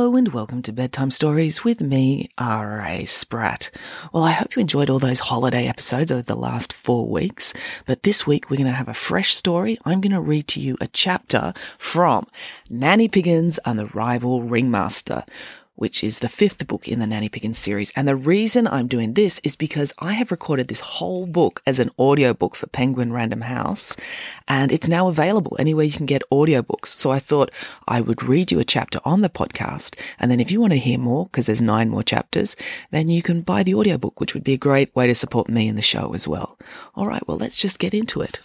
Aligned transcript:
Hello 0.00 0.16
and 0.16 0.28
welcome 0.28 0.62
to 0.62 0.72
Bedtime 0.72 1.10
Stories 1.10 1.62
with 1.62 1.82
me, 1.82 2.30
R.A. 2.38 3.04
Spratt. 3.04 3.70
Well, 4.14 4.24
I 4.24 4.30
hope 4.30 4.56
you 4.56 4.60
enjoyed 4.60 4.88
all 4.88 4.98
those 4.98 5.18
holiday 5.18 5.66
episodes 5.66 6.10
over 6.10 6.22
the 6.22 6.34
last 6.34 6.72
four 6.72 7.06
weeks, 7.06 7.52
but 7.84 8.02
this 8.02 8.26
week 8.26 8.48
we're 8.48 8.56
going 8.56 8.66
to 8.66 8.72
have 8.72 8.88
a 8.88 8.94
fresh 8.94 9.34
story. 9.34 9.76
I'm 9.84 10.00
going 10.00 10.14
to 10.14 10.20
read 10.22 10.48
to 10.48 10.60
you 10.60 10.78
a 10.80 10.86
chapter 10.86 11.52
from 11.76 12.26
Nanny 12.70 13.10
Piggins 13.10 13.58
and 13.66 13.78
the 13.78 13.88
Rival 13.88 14.40
Ringmaster 14.42 15.22
which 15.80 16.04
is 16.04 16.18
the 16.18 16.28
fifth 16.28 16.66
book 16.66 16.86
in 16.86 16.98
the 16.98 17.06
Nanny 17.06 17.30
Piggins 17.30 17.56
series. 17.56 17.90
And 17.96 18.06
the 18.06 18.14
reason 18.14 18.68
I'm 18.68 18.86
doing 18.86 19.14
this 19.14 19.40
is 19.42 19.56
because 19.56 19.94
I 19.98 20.12
have 20.12 20.30
recorded 20.30 20.68
this 20.68 20.80
whole 20.80 21.26
book 21.26 21.62
as 21.66 21.78
an 21.78 21.90
audiobook 21.98 22.54
for 22.54 22.66
Penguin 22.66 23.14
Random 23.14 23.40
House, 23.40 23.96
and 24.46 24.70
it's 24.70 24.88
now 24.88 25.08
available 25.08 25.56
anywhere 25.58 25.86
you 25.86 25.92
can 25.92 26.04
get 26.04 26.22
audiobooks. 26.30 26.88
So 26.88 27.10
I 27.10 27.18
thought 27.18 27.50
I 27.88 28.02
would 28.02 28.22
read 28.22 28.52
you 28.52 28.60
a 28.60 28.64
chapter 28.64 29.00
on 29.06 29.22
the 29.22 29.30
podcast, 29.30 29.98
and 30.18 30.30
then 30.30 30.38
if 30.38 30.50
you 30.50 30.60
want 30.60 30.74
to 30.74 30.78
hear 30.78 30.98
more, 30.98 31.24
because 31.24 31.46
there's 31.46 31.62
nine 31.62 31.88
more 31.88 32.02
chapters, 32.02 32.56
then 32.90 33.08
you 33.08 33.22
can 33.22 33.40
buy 33.40 33.62
the 33.62 33.74
audiobook, 33.74 34.20
which 34.20 34.34
would 34.34 34.44
be 34.44 34.52
a 34.52 34.58
great 34.58 34.94
way 34.94 35.06
to 35.06 35.14
support 35.14 35.48
me 35.48 35.66
and 35.66 35.78
the 35.78 35.82
show 35.82 36.12
as 36.12 36.28
well. 36.28 36.58
All 36.94 37.06
right, 37.06 37.26
well, 37.26 37.38
let's 37.38 37.56
just 37.56 37.78
get 37.78 37.94
into 37.94 38.20
it. 38.20 38.40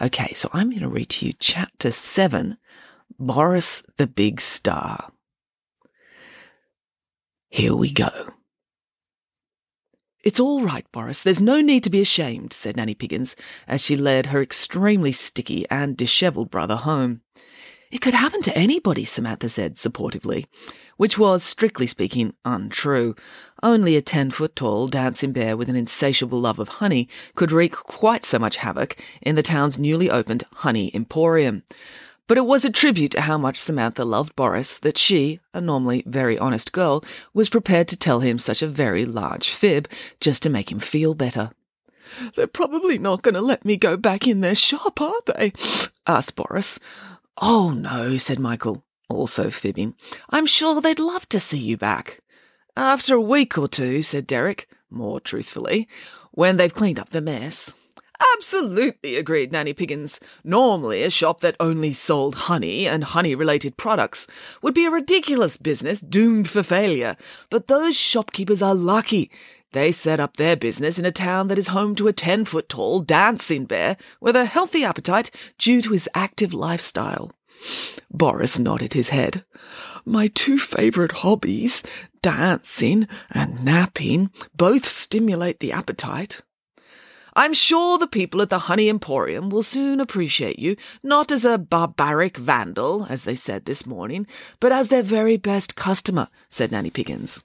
Okay, 0.00 0.32
so 0.32 0.48
I'm 0.54 0.70
going 0.70 0.80
to 0.80 0.88
read 0.88 1.10
to 1.10 1.26
you 1.26 1.34
chapter 1.38 1.90
seven, 1.90 2.56
Boris 3.18 3.82
the 3.98 4.06
Big 4.06 4.40
Star. 4.40 5.10
Here 7.50 7.74
we 7.74 7.92
go. 7.92 8.08
It's 10.22 10.38
all 10.38 10.62
right, 10.62 10.86
Boris. 10.92 11.22
There's 11.22 11.40
no 11.40 11.60
need 11.60 11.82
to 11.82 11.90
be 11.90 12.00
ashamed, 12.00 12.52
said 12.52 12.76
Nanny 12.76 12.94
Piggins, 12.94 13.34
as 13.66 13.84
she 13.84 13.96
led 13.96 14.26
her 14.26 14.40
extremely 14.40 15.10
sticky 15.10 15.66
and 15.68 15.96
dishevelled 15.96 16.50
brother 16.50 16.76
home. 16.76 17.22
It 17.90 18.00
could 18.00 18.14
happen 18.14 18.40
to 18.42 18.56
anybody, 18.56 19.04
Samantha 19.04 19.48
said 19.48 19.74
supportively, 19.74 20.46
which 20.96 21.18
was, 21.18 21.42
strictly 21.42 21.88
speaking, 21.88 22.34
untrue. 22.44 23.16
Only 23.64 23.96
a 23.96 24.00
ten 24.00 24.30
foot 24.30 24.54
tall 24.54 24.86
dancing 24.86 25.32
bear 25.32 25.56
with 25.56 25.68
an 25.68 25.74
insatiable 25.74 26.40
love 26.40 26.60
of 26.60 26.68
honey 26.68 27.08
could 27.34 27.50
wreak 27.50 27.72
quite 27.72 28.24
so 28.24 28.38
much 28.38 28.58
havoc 28.58 28.96
in 29.22 29.34
the 29.34 29.42
town's 29.42 29.76
newly 29.76 30.08
opened 30.08 30.44
Honey 30.52 30.94
Emporium. 30.94 31.64
But 32.30 32.38
it 32.38 32.46
was 32.46 32.64
a 32.64 32.70
tribute 32.70 33.10
to 33.10 33.22
how 33.22 33.38
much 33.38 33.58
Samantha 33.58 34.04
loved 34.04 34.36
Boris 34.36 34.78
that 34.78 34.96
she, 34.96 35.40
a 35.52 35.60
normally 35.60 36.04
very 36.06 36.38
honest 36.38 36.70
girl, 36.70 37.02
was 37.34 37.48
prepared 37.48 37.88
to 37.88 37.96
tell 37.96 38.20
him 38.20 38.38
such 38.38 38.62
a 38.62 38.68
very 38.68 39.04
large 39.04 39.50
fib 39.50 39.88
just 40.20 40.44
to 40.44 40.48
make 40.48 40.70
him 40.70 40.78
feel 40.78 41.14
better. 41.14 41.50
They're 42.36 42.46
probably 42.46 42.98
not 42.98 43.22
going 43.22 43.34
to 43.34 43.40
let 43.40 43.64
me 43.64 43.76
go 43.76 43.96
back 43.96 44.28
in 44.28 44.42
their 44.42 44.54
shop, 44.54 45.00
are 45.00 45.20
they? 45.26 45.52
asked 46.06 46.36
Boris. 46.36 46.78
Oh, 47.42 47.70
no, 47.70 48.16
said 48.16 48.38
Michael, 48.38 48.84
also 49.08 49.50
fibbing. 49.50 49.96
I'm 50.30 50.46
sure 50.46 50.80
they'd 50.80 51.00
love 51.00 51.28
to 51.30 51.40
see 51.40 51.58
you 51.58 51.76
back. 51.76 52.20
After 52.76 53.16
a 53.16 53.20
week 53.20 53.58
or 53.58 53.66
two, 53.66 54.02
said 54.02 54.28
Derek, 54.28 54.68
more 54.88 55.18
truthfully, 55.18 55.88
when 56.30 56.58
they've 56.58 56.72
cleaned 56.72 57.00
up 57.00 57.08
the 57.08 57.22
mess. 57.22 57.76
Absolutely, 58.36 59.16
agreed 59.16 59.52
Nanny 59.52 59.72
Piggins. 59.72 60.20
Normally, 60.44 61.02
a 61.02 61.10
shop 61.10 61.40
that 61.40 61.56
only 61.58 61.92
sold 61.92 62.34
honey 62.34 62.86
and 62.86 63.04
honey 63.04 63.34
related 63.34 63.76
products 63.76 64.26
would 64.62 64.74
be 64.74 64.84
a 64.84 64.90
ridiculous 64.90 65.56
business 65.56 66.00
doomed 66.00 66.48
for 66.48 66.62
failure. 66.62 67.16
But 67.48 67.68
those 67.68 67.96
shopkeepers 67.96 68.62
are 68.62 68.74
lucky. 68.74 69.30
They 69.72 69.92
set 69.92 70.20
up 70.20 70.36
their 70.36 70.56
business 70.56 70.98
in 70.98 71.04
a 71.04 71.12
town 71.12 71.48
that 71.48 71.58
is 71.58 71.68
home 71.68 71.94
to 71.96 72.08
a 72.08 72.12
10 72.12 72.44
foot 72.44 72.68
tall 72.68 73.00
dancing 73.00 73.64
bear 73.64 73.96
with 74.20 74.36
a 74.36 74.46
healthy 74.46 74.84
appetite 74.84 75.30
due 75.58 75.80
to 75.82 75.92
his 75.92 76.08
active 76.14 76.52
lifestyle. 76.52 77.30
Boris 78.10 78.58
nodded 78.58 78.94
his 78.94 79.10
head. 79.10 79.44
My 80.04 80.26
two 80.26 80.58
favourite 80.58 81.12
hobbies, 81.12 81.82
dancing 82.22 83.06
and 83.30 83.64
napping, 83.64 84.30
both 84.56 84.84
stimulate 84.84 85.60
the 85.60 85.72
appetite. 85.72 86.42
I'm 87.34 87.52
sure 87.54 87.98
the 87.98 88.06
people 88.06 88.42
at 88.42 88.50
the 88.50 88.60
Honey 88.60 88.88
Emporium 88.88 89.50
will 89.50 89.62
soon 89.62 90.00
appreciate 90.00 90.58
you, 90.58 90.76
not 91.02 91.30
as 91.30 91.44
a 91.44 91.58
barbaric 91.58 92.36
vandal, 92.36 93.06
as 93.08 93.24
they 93.24 93.34
said 93.34 93.64
this 93.64 93.86
morning, 93.86 94.26
but 94.58 94.72
as 94.72 94.88
their 94.88 95.02
very 95.02 95.36
best 95.36 95.76
customer, 95.76 96.28
said 96.48 96.72
Nanny 96.72 96.90
Piggins. 96.90 97.44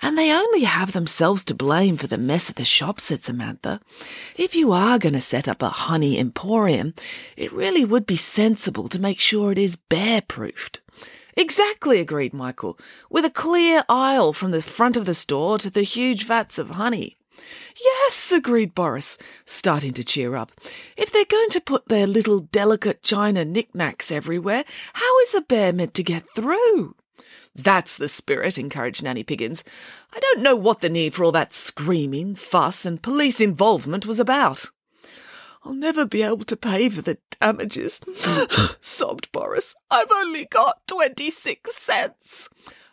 And 0.00 0.16
they 0.16 0.32
only 0.32 0.62
have 0.62 0.92
themselves 0.92 1.44
to 1.44 1.54
blame 1.54 1.96
for 1.96 2.06
the 2.06 2.16
mess 2.16 2.48
at 2.48 2.56
the 2.56 2.64
shop, 2.64 3.00
said 3.00 3.22
Samantha. 3.22 3.80
If 4.36 4.54
you 4.54 4.72
are 4.72 4.98
going 4.98 5.14
to 5.14 5.20
set 5.20 5.48
up 5.48 5.60
a 5.60 5.68
honey 5.68 6.18
emporium, 6.18 6.94
it 7.36 7.52
really 7.52 7.84
would 7.84 8.06
be 8.06 8.16
sensible 8.16 8.88
to 8.88 9.00
make 9.00 9.18
sure 9.18 9.50
it 9.50 9.58
is 9.58 9.76
bear 9.76 10.20
proofed. 10.20 10.80
Exactly, 11.36 12.00
agreed 12.00 12.32
Michael, 12.32 12.78
with 13.10 13.24
a 13.24 13.30
clear 13.30 13.84
aisle 13.88 14.32
from 14.32 14.52
the 14.52 14.62
front 14.62 14.96
of 14.96 15.04
the 15.04 15.14
store 15.14 15.58
to 15.58 15.70
the 15.70 15.82
huge 15.82 16.26
vats 16.26 16.58
of 16.58 16.70
honey. 16.70 17.17
Yes, 17.82 18.32
agreed 18.32 18.74
Boris, 18.74 19.18
starting 19.44 19.92
to 19.92 20.04
cheer 20.04 20.34
up. 20.36 20.52
If 20.96 21.12
they're 21.12 21.24
going 21.24 21.50
to 21.50 21.60
put 21.60 21.88
their 21.88 22.06
little 22.06 22.40
delicate 22.40 23.02
china 23.02 23.44
knickknacks 23.44 24.10
everywhere, 24.10 24.64
how 24.94 25.18
is 25.20 25.34
a 25.34 25.40
bear 25.40 25.72
meant 25.72 25.94
to 25.94 26.02
get 26.02 26.24
through? 26.34 26.94
That's 27.54 27.96
the 27.96 28.08
spirit, 28.08 28.56
encouraged 28.58 29.02
Nanny 29.02 29.24
Piggins. 29.24 29.64
I 30.12 30.20
don't 30.20 30.42
know 30.42 30.56
what 30.56 30.80
the 30.80 30.88
need 30.88 31.14
for 31.14 31.24
all 31.24 31.32
that 31.32 31.52
screaming, 31.52 32.34
fuss, 32.36 32.86
and 32.86 33.02
police 33.02 33.40
involvement 33.40 34.06
was 34.06 34.20
about. 34.20 34.66
I'll 35.64 35.74
never 35.74 36.06
be 36.06 36.22
able 36.22 36.44
to 36.44 36.56
pay 36.56 36.88
for 36.88 37.02
the 37.02 37.18
damages, 37.40 38.00
sobbed 38.80 39.30
Boris. 39.32 39.74
I've 39.90 40.10
only 40.12 40.44
got 40.46 40.86
twenty 40.86 41.30
six 41.30 41.76
cents. 41.76 42.48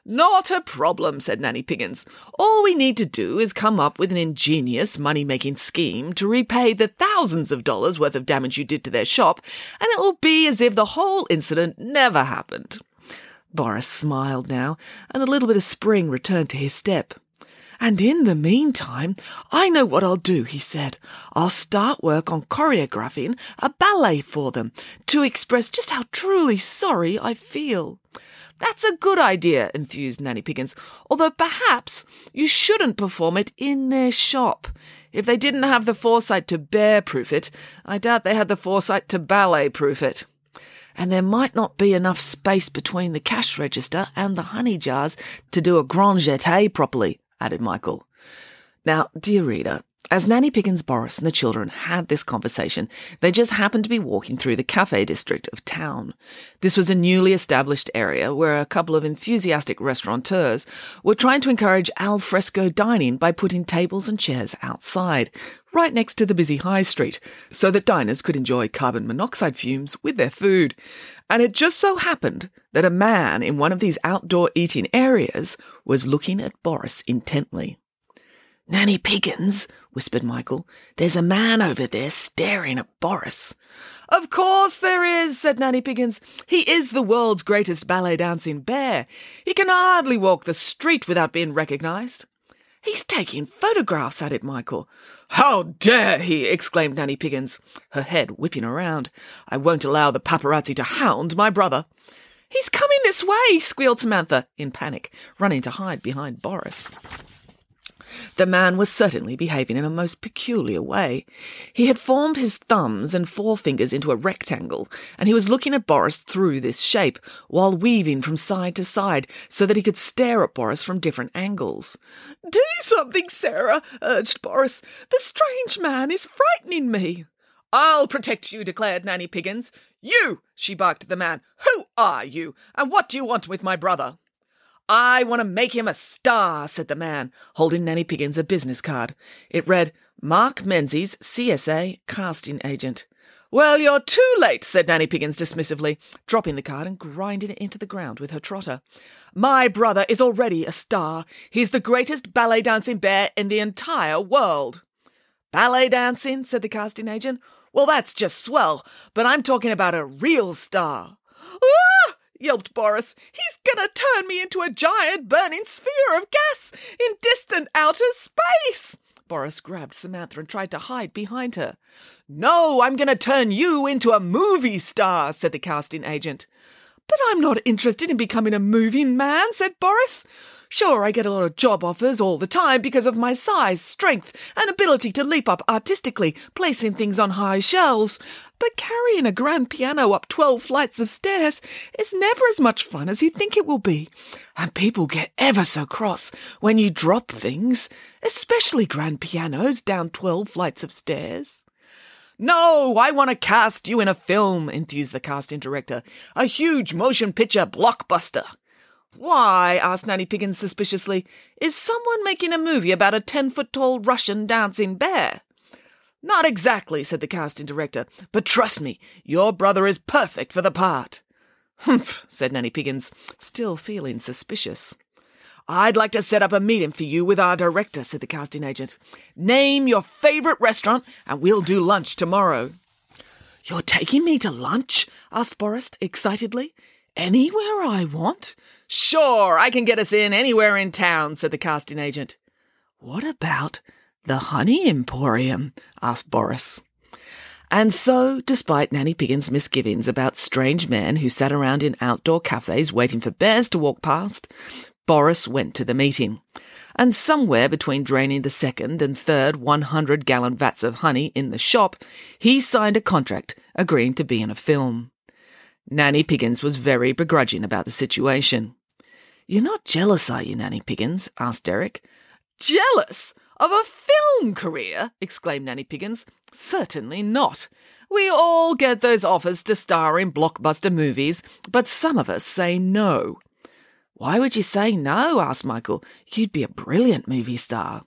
Not 0.07 0.51
a 0.51 0.61
problem, 0.61 1.19
said 1.19 1.41
Nanny 1.41 1.63
Piggins. 1.63 2.05
All 2.37 2.63
we 2.63 2.75
need 2.75 2.95
to 2.97 3.07
do 3.07 3.39
is 3.39 3.53
come 3.53 3.79
up 3.79 3.97
with 3.97 4.11
an 4.11 4.17
ingenious 4.17 4.99
money 4.99 5.23
making 5.23 5.57
scheme 5.57 6.13
to 6.13 6.27
repay 6.27 6.73
the 6.73 6.89
thousands 6.89 7.51
of 7.51 7.63
dollars 7.63 7.99
worth 7.99 8.15
of 8.15 8.27
damage 8.27 8.55
you 8.59 8.65
did 8.65 8.83
to 8.83 8.91
their 8.91 9.03
shop, 9.03 9.41
and 9.81 9.89
it 9.89 9.99
will 9.99 10.19
be 10.21 10.47
as 10.47 10.61
if 10.61 10.75
the 10.75 10.85
whole 10.85 11.25
incident 11.31 11.79
never 11.79 12.23
happened. 12.23 12.77
Boris 13.51 13.87
smiled 13.87 14.47
now, 14.47 14.77
and 15.09 15.23
a 15.23 15.25
little 15.25 15.47
bit 15.47 15.57
of 15.57 15.63
spring 15.63 16.07
returned 16.11 16.51
to 16.51 16.57
his 16.57 16.73
step. 16.73 17.15
And 17.79 17.99
in 17.99 18.25
the 18.25 18.35
meantime, 18.35 19.15
I 19.51 19.69
know 19.69 19.85
what 19.85 20.03
I'll 20.03 20.17
do, 20.17 20.43
he 20.43 20.59
said. 20.59 20.99
I'll 21.33 21.49
start 21.49 22.03
work 22.03 22.31
on 22.31 22.43
choreographing 22.43 23.39
a 23.57 23.69
ballet 23.69 24.21
for 24.21 24.51
them 24.51 24.71
to 25.07 25.23
express 25.23 25.71
just 25.71 25.89
how 25.89 26.03
truly 26.11 26.57
sorry 26.57 27.17
I 27.19 27.33
feel. 27.33 27.97
That's 28.59 28.83
a 28.83 28.95
good 28.95 29.19
idea, 29.19 29.69
enthused 29.75 30.21
Nanny 30.21 30.41
Piggins, 30.41 30.75
although 31.09 31.31
perhaps 31.31 32.05
you 32.33 32.47
shouldn't 32.47 32.97
perform 32.97 33.37
it 33.37 33.51
in 33.57 33.89
their 33.89 34.11
shop. 34.11 34.67
If 35.11 35.25
they 35.25 35.37
didn't 35.37 35.63
have 35.63 35.85
the 35.85 35.93
foresight 35.93 36.47
to 36.49 36.57
bear 36.57 37.01
proof 37.01 37.33
it, 37.33 37.51
I 37.85 37.97
doubt 37.97 38.23
they 38.23 38.35
had 38.35 38.47
the 38.47 38.55
foresight 38.55 39.09
to 39.09 39.19
ballet 39.19 39.69
proof 39.69 40.01
it. 40.01 40.25
And 40.95 41.11
there 41.11 41.21
might 41.21 41.55
not 41.55 41.77
be 41.77 41.93
enough 41.93 42.19
space 42.19 42.69
between 42.69 43.11
the 43.11 43.19
cash 43.19 43.59
register 43.59 44.07
and 44.15 44.37
the 44.37 44.53
honey 44.53 44.77
jars 44.77 45.17
to 45.51 45.61
do 45.61 45.77
a 45.77 45.83
grand 45.83 46.19
jeté 46.19 46.73
properly, 46.73 47.19
added 47.41 47.59
Michael. 47.59 48.07
Now, 48.85 49.09
dear 49.19 49.43
reader, 49.43 49.81
As 50.11 50.27
Nanny 50.27 50.51
Piggins 50.51 50.83
Boris, 50.83 51.17
and 51.17 51.25
the 51.25 51.31
children 51.31 51.69
had 51.69 52.09
this 52.09 52.21
conversation, 52.21 52.87
they 53.21 53.31
just 53.31 53.51
happened 53.51 53.83
to 53.85 53.89
be 53.89 53.97
walking 53.97 54.37
through 54.37 54.55
the 54.55 54.63
cafe 54.63 55.03
district 55.03 55.49
of 55.51 55.65
town. 55.65 56.13
This 56.61 56.77
was 56.77 56.91
a 56.91 56.95
newly 56.95 57.33
established 57.33 57.89
area 57.95 58.33
where 58.33 58.59
a 58.59 58.67
couple 58.67 58.95
of 58.95 59.03
enthusiastic 59.03 59.81
restaurateurs 59.81 60.67
were 61.03 61.15
trying 61.15 61.41
to 61.41 61.49
encourage 61.49 61.89
al 61.97 62.19
fresco 62.19 62.69
dining 62.69 63.17
by 63.17 63.31
putting 63.31 63.65
tables 63.65 64.07
and 64.07 64.19
chairs 64.19 64.55
outside, 64.61 65.31
right 65.73 65.93
next 65.93 66.15
to 66.15 66.25
the 66.27 66.35
busy 66.35 66.57
high 66.57 66.83
street, 66.83 67.19
so 67.49 67.71
that 67.71 67.85
diners 67.85 68.21
could 68.21 68.35
enjoy 68.35 68.67
carbon 68.67 69.07
monoxide 69.07 69.57
fumes 69.57 69.97
with 70.03 70.17
their 70.17 70.29
food. 70.29 70.75
And 71.31 71.41
it 71.41 71.51
just 71.51 71.79
so 71.79 71.95
happened 71.95 72.51
that 72.73 72.85
a 72.85 72.91
man 72.91 73.41
in 73.41 73.57
one 73.57 73.71
of 73.71 73.79
these 73.79 73.97
outdoor 74.03 74.51
eating 74.53 74.87
areas 74.93 75.57
was 75.83 76.05
looking 76.05 76.39
at 76.39 76.61
Boris 76.61 77.01
intently. 77.07 77.79
Nanny 78.67 78.97
Piggins, 78.97 79.67
whispered 79.91 80.23
Michael, 80.23 80.67
there's 80.97 81.15
a 81.15 81.21
man 81.21 81.61
over 81.61 81.85
there 81.85 82.09
staring 82.09 82.79
at 82.79 82.99
Boris. 82.99 83.53
Of 84.09 84.31
course 84.31 84.79
there 84.79 85.03
is, 85.03 85.39
said 85.39 85.59
Nanny 85.59 85.81
Piggins. 85.81 86.19
He 86.47 86.69
is 86.69 86.89
the 86.89 87.03
world's 87.03 87.43
greatest 87.43 87.85
ballet 87.85 88.17
dancing 88.17 88.61
bear. 88.61 89.05
He 89.45 89.53
can 89.53 89.69
hardly 89.69 90.17
walk 90.17 90.45
the 90.45 90.53
street 90.53 91.07
without 91.07 91.31
being 91.31 91.53
recognized. 91.53 92.25
He's 92.81 93.03
taking 93.03 93.45
photographs, 93.45 94.21
added 94.21 94.43
Michael. 94.43 94.89
How 95.29 95.63
dare 95.63 96.17
he! 96.19 96.45
exclaimed 96.45 96.95
Nanny 96.95 97.15
Piggins, 97.15 97.59
her 97.91 98.03
head 98.03 98.31
whipping 98.31 98.63
around. 98.63 99.11
I 99.47 99.57
won't 99.57 99.85
allow 99.85 100.09
the 100.09 100.19
paparazzi 100.19 100.75
to 100.75 100.83
hound 100.83 101.35
my 101.35 101.51
brother. 101.51 101.85
He's 102.49 102.69
coming 102.69 102.99
this 103.03 103.23
way, 103.23 103.59
squealed 103.59 103.99
Samantha, 103.99 104.47
in 104.57 104.71
panic, 104.71 105.11
running 105.39 105.61
to 105.63 105.71
hide 105.71 106.01
behind 106.01 106.41
Boris. 106.41 106.91
The 108.37 108.45
man 108.45 108.77
was 108.77 108.89
certainly 108.89 109.35
behaving 109.35 109.77
in 109.77 109.85
a 109.85 109.89
most 109.89 110.21
peculiar 110.21 110.81
way. 110.81 111.25
He 111.73 111.87
had 111.87 111.99
formed 111.99 112.37
his 112.37 112.57
thumbs 112.57 113.15
and 113.15 113.25
forefingers 113.25 113.93
into 113.93 114.11
a 114.11 114.15
rectangle, 114.15 114.87
and 115.17 115.27
he 115.27 115.33
was 115.33 115.49
looking 115.49 115.73
at 115.73 115.87
Boris 115.87 116.17
through 116.17 116.61
this 116.61 116.81
shape, 116.81 117.19
while 117.47 117.75
weaving 117.75 118.21
from 118.21 118.37
side 118.37 118.75
to 118.75 118.83
side 118.83 119.27
so 119.49 119.65
that 119.65 119.77
he 119.77 119.83
could 119.83 119.97
stare 119.97 120.43
at 120.43 120.53
Boris 120.53 120.83
from 120.83 120.99
different 120.99 121.31
angles. 121.35 121.97
Do 122.49 122.61
something, 122.81 123.29
Sarah, 123.29 123.81
urged 124.01 124.41
Boris. 124.41 124.81
The 125.09 125.19
strange 125.19 125.79
man 125.79 126.11
is 126.11 126.27
frightening 126.27 126.91
me. 126.91 127.25
I'll 127.73 128.07
protect 128.07 128.51
you, 128.51 128.63
declared 128.63 129.03
Nanny 129.03 129.27
Piggins. 129.27 129.71
You, 130.01 130.41
she 130.53 130.75
barked 130.75 131.03
at 131.03 131.09
the 131.09 131.15
man. 131.15 131.41
Who 131.65 131.85
are 131.97 132.23
you, 132.23 132.55
and 132.75 132.91
what 132.91 133.09
do 133.09 133.17
you 133.17 133.25
want 133.25 133.47
with 133.47 133.63
my 133.63 133.75
brother? 133.75 134.17
I 134.87 135.23
want 135.23 135.39
to 135.39 135.45
make 135.45 135.75
him 135.75 135.87
a 135.87 135.93
star, 135.93 136.67
said 136.67 136.87
the 136.87 136.95
man, 136.95 137.31
holding 137.55 137.85
Nanny 137.85 138.03
Piggins 138.03 138.37
a 138.37 138.43
business 138.43 138.81
card. 138.81 139.15
It 139.49 139.67
read, 139.67 139.91
Mark 140.21 140.63
Menzies, 140.63 141.15
CSA, 141.17 141.99
casting 142.07 142.61
agent. 142.63 143.07
Well, 143.49 143.79
you're 143.79 143.99
too 143.99 144.33
late, 144.37 144.63
said 144.63 144.87
Nanny 144.87 145.07
Piggins 145.07 145.37
dismissively, 145.37 145.97
dropping 146.27 146.55
the 146.55 146.61
card 146.61 146.87
and 146.87 146.99
grinding 146.99 147.51
it 147.51 147.57
into 147.57 147.77
the 147.77 147.85
ground 147.85 148.19
with 148.19 148.31
her 148.31 148.39
trotter. 148.39 148.81
My 149.33 149.67
brother 149.67 150.05
is 150.07 150.21
already 150.21 150.65
a 150.65 150.71
star. 150.71 151.25
He's 151.49 151.71
the 151.71 151.79
greatest 151.79 152.33
ballet 152.33 152.61
dancing 152.61 152.97
bear 152.97 153.31
in 153.35 153.47
the 153.47 153.59
entire 153.59 154.19
world. 154.19 154.83
Ballet 155.51 155.89
dancing, 155.89 156.43
said 156.43 156.61
the 156.61 156.69
casting 156.69 157.07
agent. 157.07 157.39
Well, 157.73 157.85
that's 157.85 158.13
just 158.13 158.37
swell, 158.39 158.85
but 159.13 159.25
I'm 159.25 159.41
talking 159.41 159.71
about 159.71 159.95
a 159.95 160.05
real 160.05 160.53
star. 160.53 161.17
Ah! 161.63 162.14
Yelped 162.39 162.73
Boris. 162.73 163.15
He's 163.31 163.75
gonna 163.75 163.89
turn 163.93 164.27
me 164.27 164.41
into 164.41 164.61
a 164.61 164.69
giant 164.69 165.27
burning 165.27 165.63
sphere 165.65 166.17
of 166.17 166.31
gas 166.31 166.71
in 166.99 167.15
distant 167.21 167.67
outer 167.75 168.03
space. 168.13 168.97
Boris 169.27 169.59
grabbed 169.59 169.95
Samantha 169.95 170.39
and 170.39 170.47
tried 170.47 170.71
to 170.71 170.77
hide 170.77 171.13
behind 171.13 171.55
her. 171.55 171.77
No, 172.29 172.81
I'm 172.81 172.95
to 172.95 173.15
turn 173.15 173.51
you 173.51 173.87
into 173.87 174.11
a 174.11 174.19
movie 174.19 174.77
star, 174.77 175.33
said 175.33 175.51
the 175.51 175.59
casting 175.59 176.03
agent. 176.03 176.47
But 177.07 177.19
I'm 177.29 177.39
not 177.39 177.59
interested 177.65 178.09
in 178.09 178.17
becoming 178.17 178.53
a 178.53 178.59
moving 178.59 179.17
man, 179.17 179.53
said 179.53 179.79
Boris. 179.79 180.25
Sure, 180.69 181.05
I 181.05 181.11
get 181.11 181.25
a 181.25 181.31
lot 181.31 181.43
of 181.43 181.55
job 181.55 181.83
offers 181.83 182.19
all 182.19 182.37
the 182.37 182.47
time 182.47 182.81
because 182.81 183.05
of 183.05 183.15
my 183.15 183.33
size, 183.33 183.79
strength, 183.79 184.35
and 184.57 184.69
ability 184.69 185.11
to 185.13 185.23
leap 185.23 185.47
up 185.47 185.61
artistically, 185.69 186.35
placing 186.55 186.95
things 186.95 187.19
on 187.19 187.31
high 187.31 187.59
shelves. 187.59 188.19
But 188.59 188.77
carrying 188.77 189.25
a 189.25 189.31
grand 189.31 189.69
piano 189.69 190.11
up 190.13 190.27
12 190.29 190.61
flights 190.61 190.99
of 190.99 191.09
stairs 191.09 191.61
is 191.99 192.13
never 192.13 192.41
as 192.51 192.59
much 192.59 192.83
fun 192.83 193.09
as 193.09 193.21
you 193.21 193.29
think 193.29 193.57
it 193.57 193.65
will 193.65 193.79
be. 193.79 194.09
And 194.55 194.73
people 194.73 195.07
get 195.07 195.31
ever 195.37 195.63
so 195.63 195.85
cross 195.85 196.31
when 196.61 196.77
you 196.77 196.89
drop 196.89 197.31
things, 197.31 197.89
especially 198.23 198.85
grand 198.85 199.19
pianos 199.21 199.81
down 199.81 200.09
12 200.09 200.49
flights 200.49 200.83
of 200.83 200.91
stairs. 200.91 201.63
No, 202.37 202.97
I 202.97 203.11
want 203.11 203.29
to 203.29 203.35
cast 203.35 203.87
you 203.87 204.01
in 204.01 204.07
a 204.07 204.13
film, 204.13 204.69
enthused 204.69 205.13
the 205.13 205.21
casting 205.21 205.59
director. 205.59 206.03
A 206.35 206.45
huge 206.45 206.93
motion 206.93 207.31
picture 207.31 207.65
blockbuster. 207.65 208.43
Why? 209.15 209.79
asked 209.81 210.05
Nanny 210.05 210.25
Piggins 210.25 210.57
suspiciously. 210.57 211.25
Is 211.61 211.75
someone 211.75 212.23
making 212.25 212.51
a 212.51 212.57
movie 212.57 212.91
about 212.91 213.13
a 213.13 213.21
ten 213.21 213.49
foot 213.49 213.71
tall 213.71 214.01
Russian 214.01 214.45
dancing 214.45 214.95
bear? 214.95 215.41
Not 216.25 216.43
exactly, 216.43 217.03
said 217.03 217.19
the 217.19 217.27
casting 217.27 217.67
director, 217.67 218.07
but 218.31 218.45
trust 218.45 218.81
me, 218.81 218.99
your 219.23 219.53
brother 219.53 219.85
is 219.85 219.99
perfect 219.99 220.51
for 220.51 220.63
the 220.63 220.71
part. 220.71 221.21
Humph, 221.81 222.25
said 222.27 222.51
Nanny 222.51 222.71
Piggins, 222.71 223.11
still 223.37 223.77
feeling 223.77 224.19
suspicious. 224.19 224.95
I'd 225.67 225.95
like 225.95 226.11
to 226.13 226.23
set 226.23 226.41
up 226.41 226.51
a 226.51 226.59
meeting 226.59 226.91
for 226.91 227.03
you 227.03 227.23
with 227.23 227.39
our 227.39 227.55
director, 227.55 228.03
said 228.03 228.21
the 228.21 228.27
casting 228.27 228.63
agent. 228.63 228.97
Name 229.35 229.87
your 229.87 230.01
favourite 230.01 230.59
restaurant, 230.59 231.05
and 231.27 231.41
we'll 231.41 231.61
do 231.61 231.79
lunch 231.79 232.15
tomorrow. 232.15 232.71
You're 233.65 233.83
taking 233.83 234.25
me 234.25 234.39
to 234.39 234.49
lunch? 234.49 235.05
asked 235.31 235.59
Boris 235.59 235.91
excitedly. 236.01 236.73
Anywhere 237.15 237.83
I 237.83 238.03
want? 238.11 238.55
Sure, 238.87 239.59
I 239.59 239.69
can 239.69 239.85
get 239.85 239.99
us 239.99 240.11
in 240.11 240.33
anywhere 240.33 240.75
in 240.75 240.91
town, 240.91 241.35
said 241.35 241.51
the 241.51 241.59
casting 241.59 241.99
agent. 241.99 242.37
What 242.97 243.23
about 243.23 243.79
the 244.25 244.37
Honey 244.37 244.89
Emporium? 244.89 245.73
asked 246.01 246.29
Boris. 246.29 246.83
And 247.71 247.93
so, 247.93 248.41
despite 248.41 248.91
Nanny 248.91 249.13
Piggins' 249.13 249.51
misgivings 249.51 250.07
about 250.07 250.35
strange 250.35 250.87
men 250.87 251.17
who 251.17 251.29
sat 251.29 251.51
around 251.51 251.83
in 251.83 251.95
outdoor 251.99 252.39
cafes 252.39 252.93
waiting 252.93 253.19
for 253.19 253.31
bears 253.31 253.69
to 253.71 253.79
walk 253.79 254.01
past, 254.01 254.51
Boris 255.05 255.47
went 255.47 255.73
to 255.75 255.85
the 255.85 255.93
meeting. 255.93 256.41
And 256.95 257.13
somewhere 257.13 257.67
between 257.67 258.03
draining 258.03 258.43
the 258.43 258.49
second 258.49 259.01
and 259.01 259.17
third 259.17 259.57
100 259.57 260.25
gallon 260.25 260.55
vats 260.55 260.83
of 260.83 260.95
honey 260.95 261.27
in 261.35 261.49
the 261.49 261.57
shop, 261.57 261.97
he 262.39 262.61
signed 262.61 262.97
a 262.97 263.01
contract 263.01 263.55
agreeing 263.75 264.13
to 264.15 264.23
be 264.23 264.41
in 264.41 264.49
a 264.49 264.55
film. 264.55 265.11
Nanny 265.89 266.23
Piggins 266.23 266.63
was 266.63 266.77
very 266.77 267.11
begrudging 267.11 267.63
about 267.63 267.85
the 267.85 267.91
situation. 267.91 268.75
You're 269.47 269.61
not 269.61 269.85
jealous, 269.85 270.29
are 270.29 270.41
you, 270.41 270.55
Nanny 270.55 270.81
Piggins? 270.81 271.29
asked 271.39 271.65
Derek. 271.65 272.03
Jealous? 272.59 273.35
Of 273.57 273.71
a 273.71 273.83
film 273.83 274.53
career? 274.53 275.11
exclaimed 275.21 275.65
Nanny 275.65 275.83
Piggins. 275.83 276.25
Certainly 276.51 277.23
not. 277.23 277.67
We 278.09 278.29
all 278.29 278.75
get 278.75 279.01
those 279.01 279.23
offers 279.23 279.63
to 279.63 279.75
star 279.75 280.19
in 280.19 280.31
blockbuster 280.31 280.91
movies, 280.91 281.41
but 281.69 281.87
some 281.87 282.17
of 282.17 282.29
us 282.29 282.43
say 282.43 282.77
no. 282.77 283.39
Why 284.13 284.39
would 284.39 284.55
you 284.55 284.61
say 284.61 284.91
no? 284.91 285.39
asked 285.39 285.65
Michael. 285.65 286.03
You'd 286.27 286.51
be 286.51 286.63
a 286.63 286.69
brilliant 286.69 287.27
movie 287.27 287.57
star. 287.57 288.03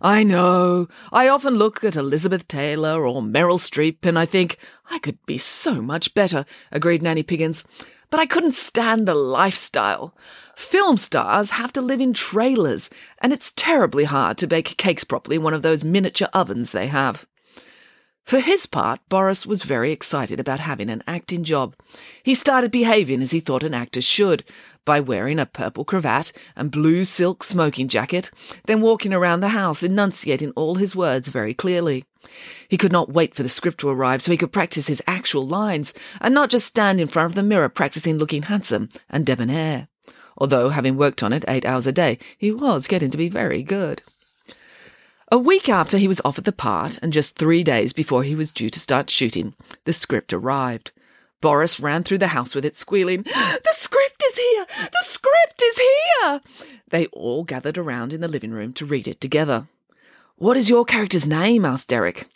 I 0.00 0.22
know. 0.22 0.88
I 1.12 1.28
often 1.28 1.54
look 1.54 1.82
at 1.84 1.96
Elizabeth 1.96 2.46
Taylor 2.48 3.06
or 3.06 3.22
Meryl 3.22 3.58
Streep 3.58 4.04
and 4.04 4.18
I 4.18 4.24
think, 4.26 4.58
I 4.90 4.98
could 4.98 5.18
be 5.26 5.38
so 5.38 5.80
much 5.82 6.14
better, 6.14 6.44
agreed 6.70 7.02
Nanny 7.02 7.22
Piggins. 7.22 7.64
But 8.10 8.20
I 8.20 8.26
couldn't 8.26 8.54
stand 8.54 9.06
the 9.06 9.14
lifestyle. 9.14 10.14
Film 10.56 10.96
stars 10.96 11.52
have 11.52 11.72
to 11.72 11.80
live 11.80 12.00
in 12.00 12.12
trailers, 12.12 12.90
and 13.22 13.32
it's 13.32 13.52
terribly 13.56 14.04
hard 14.04 14.36
to 14.38 14.46
bake 14.46 14.76
cakes 14.76 15.04
properly 15.04 15.36
in 15.36 15.42
one 15.42 15.54
of 15.54 15.62
those 15.62 15.84
miniature 15.84 16.28
ovens 16.34 16.72
they 16.72 16.88
have. 16.88 17.26
For 18.24 18.40
his 18.40 18.66
part, 18.66 19.00
Boris 19.08 19.46
was 19.46 19.62
very 19.62 19.90
excited 19.90 20.38
about 20.38 20.60
having 20.60 20.90
an 20.90 21.02
acting 21.06 21.42
job. 21.42 21.74
He 22.22 22.34
started 22.34 22.70
behaving 22.70 23.22
as 23.22 23.30
he 23.30 23.40
thought 23.40 23.62
an 23.62 23.74
actor 23.74 24.00
should, 24.00 24.44
by 24.84 25.00
wearing 25.00 25.38
a 25.38 25.46
purple 25.46 25.84
cravat 25.84 26.32
and 26.54 26.70
blue 26.70 27.04
silk 27.04 27.42
smoking 27.42 27.88
jacket, 27.88 28.30
then 28.66 28.82
walking 28.82 29.12
around 29.12 29.40
the 29.40 29.48
house 29.48 29.82
enunciating 29.82 30.52
all 30.52 30.76
his 30.76 30.94
words 30.94 31.28
very 31.28 31.54
clearly. 31.54 32.04
He 32.68 32.76
could 32.76 32.92
not 32.92 33.12
wait 33.12 33.34
for 33.34 33.42
the 33.42 33.48
script 33.48 33.78
to 33.80 33.88
arrive 33.88 34.22
so 34.22 34.30
he 34.30 34.36
could 34.36 34.52
practice 34.52 34.86
his 34.86 35.02
actual 35.06 35.46
lines 35.46 35.92
and 36.20 36.34
not 36.34 36.50
just 36.50 36.66
stand 36.66 37.00
in 37.00 37.08
front 37.08 37.26
of 37.26 37.34
the 37.34 37.42
mirror 37.42 37.68
practicing 37.68 38.18
looking 38.18 38.42
handsome 38.42 38.88
and 39.08 39.26
debonair. 39.26 39.88
Although, 40.38 40.70
having 40.70 40.96
worked 40.96 41.22
on 41.22 41.32
it 41.32 41.44
eight 41.48 41.64
hours 41.64 41.86
a 41.86 41.92
day, 41.92 42.18
he 42.38 42.50
was 42.50 42.86
getting 42.86 43.10
to 43.10 43.18
be 43.18 43.28
very 43.28 43.62
good. 43.62 44.02
A 45.32 45.38
week 45.38 45.68
after 45.68 45.96
he 45.96 46.08
was 46.08 46.20
offered 46.24 46.44
the 46.44 46.52
part, 46.52 46.98
and 47.02 47.12
just 47.12 47.36
three 47.36 47.62
days 47.62 47.92
before 47.92 48.24
he 48.24 48.34
was 48.34 48.50
due 48.50 48.70
to 48.70 48.80
start 48.80 49.10
shooting, 49.10 49.54
the 49.84 49.92
script 49.92 50.32
arrived. 50.32 50.90
Boris 51.40 51.78
ran 51.78 52.02
through 52.02 52.18
the 52.18 52.28
house 52.28 52.54
with 52.54 52.64
it, 52.64 52.74
squealing, 52.74 53.22
The 53.22 53.72
script 53.72 54.22
is 54.26 54.36
here! 54.36 54.66
The 54.76 55.04
script 55.04 55.62
is 55.62 55.78
here! 55.78 56.40
They 56.88 57.06
all 57.06 57.44
gathered 57.44 57.78
around 57.78 58.12
in 58.12 58.20
the 58.20 58.28
living 58.28 58.50
room 58.50 58.72
to 58.74 58.84
read 58.84 59.06
it 59.06 59.20
together. 59.20 59.68
What 60.40 60.56
is 60.56 60.70
your 60.70 60.86
character's 60.86 61.26
name? 61.28 61.66
asked 61.66 61.88
Derek. 61.88 62.26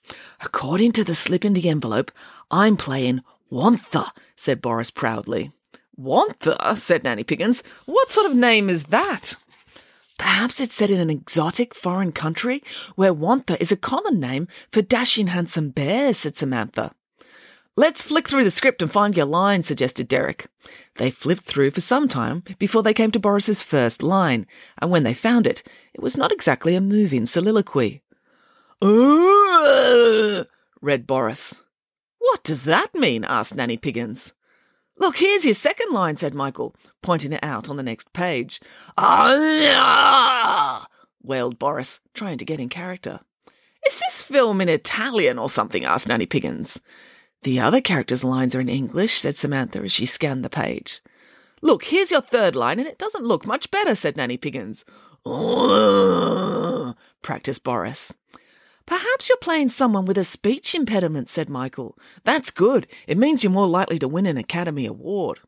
According 0.43 0.93
to 0.93 1.05
the 1.05 1.15
slip 1.15 1.43
in 1.43 1.55
the 1.55 1.71
envelope, 1.71 2.13
I'm 2.51 2.77
playing 2.77 3.23
Wantha, 3.51 4.11
said 4.37 4.61
Boris 4.61 4.91
proudly. 4.91 5.53
Wantha? 5.99 6.77
said 6.77 7.03
Nanny 7.03 7.25
Piggins. 7.25 7.63
What 7.87 8.11
sort 8.11 8.27
of 8.27 8.37
name 8.37 8.69
is 8.69 8.85
that? 8.89 9.37
Perhaps 10.19 10.61
it's 10.61 10.75
set 10.75 10.91
in 10.91 11.01
an 11.01 11.09
exotic 11.09 11.75
foreign 11.75 12.13
country 12.13 12.63
where 12.95 13.15
Wantha 13.15 13.59
is 13.59 13.73
a 13.73 13.77
common 13.77 14.21
name 14.21 14.49
for 14.71 14.83
dashing 14.83 15.29
handsome 15.29 15.71
bears, 15.71 16.19
said 16.19 16.37
Samantha. 16.37 16.93
Let's 17.77 18.05
flick 18.05 18.29
through 18.29 18.45
the 18.45 18.53
script 18.53 18.83
and 18.83 18.93
find 18.93 19.17
your 19.17 19.27
line, 19.27 19.65
suggested 19.65 20.07
Derek. 20.07 20.47
They 20.95 21.11
flipped 21.11 21.43
through 21.43 21.73
for 21.73 21.81
some 21.81 22.07
time 22.07 22.45
before 22.59 22.85
they 22.85 22.95
came 22.95 23.11
to 23.11 23.19
Boris's 23.19 23.65
first 23.65 24.01
line, 24.01 24.47
and 24.79 24.93
when 24.93 25.03
they 25.03 25.13
found 25.13 25.45
it, 25.47 25.65
it 25.93 26.01
was 26.01 26.17
not 26.17 26.31
exactly 26.31 26.77
a 26.77 26.81
moving 26.81 27.27
soliloquy. 27.27 28.03
Ooh, 28.85 30.45
read 30.81 31.05
Boris. 31.05 31.65
What 32.21 32.45
does 32.45 32.65
that 32.65 32.95
mean? 32.95 33.25
asked 33.25 33.57
Nanny 33.57 33.77
Piggins. 33.77 34.35
Look, 34.97 35.17
here's 35.17 35.45
your 35.45 35.55
second 35.55 35.93
line, 35.93 36.17
said 36.17 36.33
Michael, 36.33 36.77
pointing 37.03 37.33
it 37.33 37.43
out 37.43 37.69
on 37.69 37.77
the 37.77 37.83
next 37.83 38.13
page. 38.13 38.61
Ah, 38.97 40.87
wailed 41.25 41.59
Boris, 41.59 41.99
trying 42.15 42.39
to 42.39 42.45
get 42.45 42.61
in 42.61 42.69
character. 42.69 43.19
Is 43.85 43.99
this 43.99 44.23
film 44.23 44.61
in 44.61 44.69
Italian 44.69 45.41
or 45.41 45.49
something? 45.51 45.85
asked 45.85 46.07
Nanny 46.07 46.27
Piggins. 46.27 46.81
The 47.45 47.61
other 47.61 47.83
characters' 47.83 48.25
lines 48.25 48.57
are 48.57 48.61
in 48.61 48.71
English, 48.71 49.19
said 49.19 49.37
Samantha 49.37 49.81
as 49.81 49.93
she 49.93 50.07
scanned 50.07 50.45
the 50.45 50.51
page. 50.51 51.03
Look, 51.61 51.85
here's 51.85 52.11
your 52.11 52.23
third 52.23 52.57
line, 52.57 52.79
and 52.79 52.89
it 52.89 52.99
doesn't 52.99 53.27
look 53.27 53.47
much 53.47 53.71
better, 53.71 53.95
said 53.95 54.17
Nanny 54.17 54.39
Piggins. 54.39 54.85
practiced 57.23 57.63
Boris. 57.63 58.15
Perhaps 58.87 59.29
you're 59.29 59.37
playing 59.39 59.69
someone 59.69 60.07
with 60.07 60.17
a 60.17 60.25
speech 60.25 60.75
impediment, 60.75 61.29
said 61.29 61.51
Michael. 61.51 61.99
That's 62.23 62.51
good. 62.51 62.87
It 63.07 63.19
means 63.19 63.45
you're 63.45 63.51
more 63.51 63.69
likely 63.69 63.99
to 63.99 64.09
win 64.09 64.25
an 64.25 64.39
Academy 64.39 64.87
Award. 64.87 65.41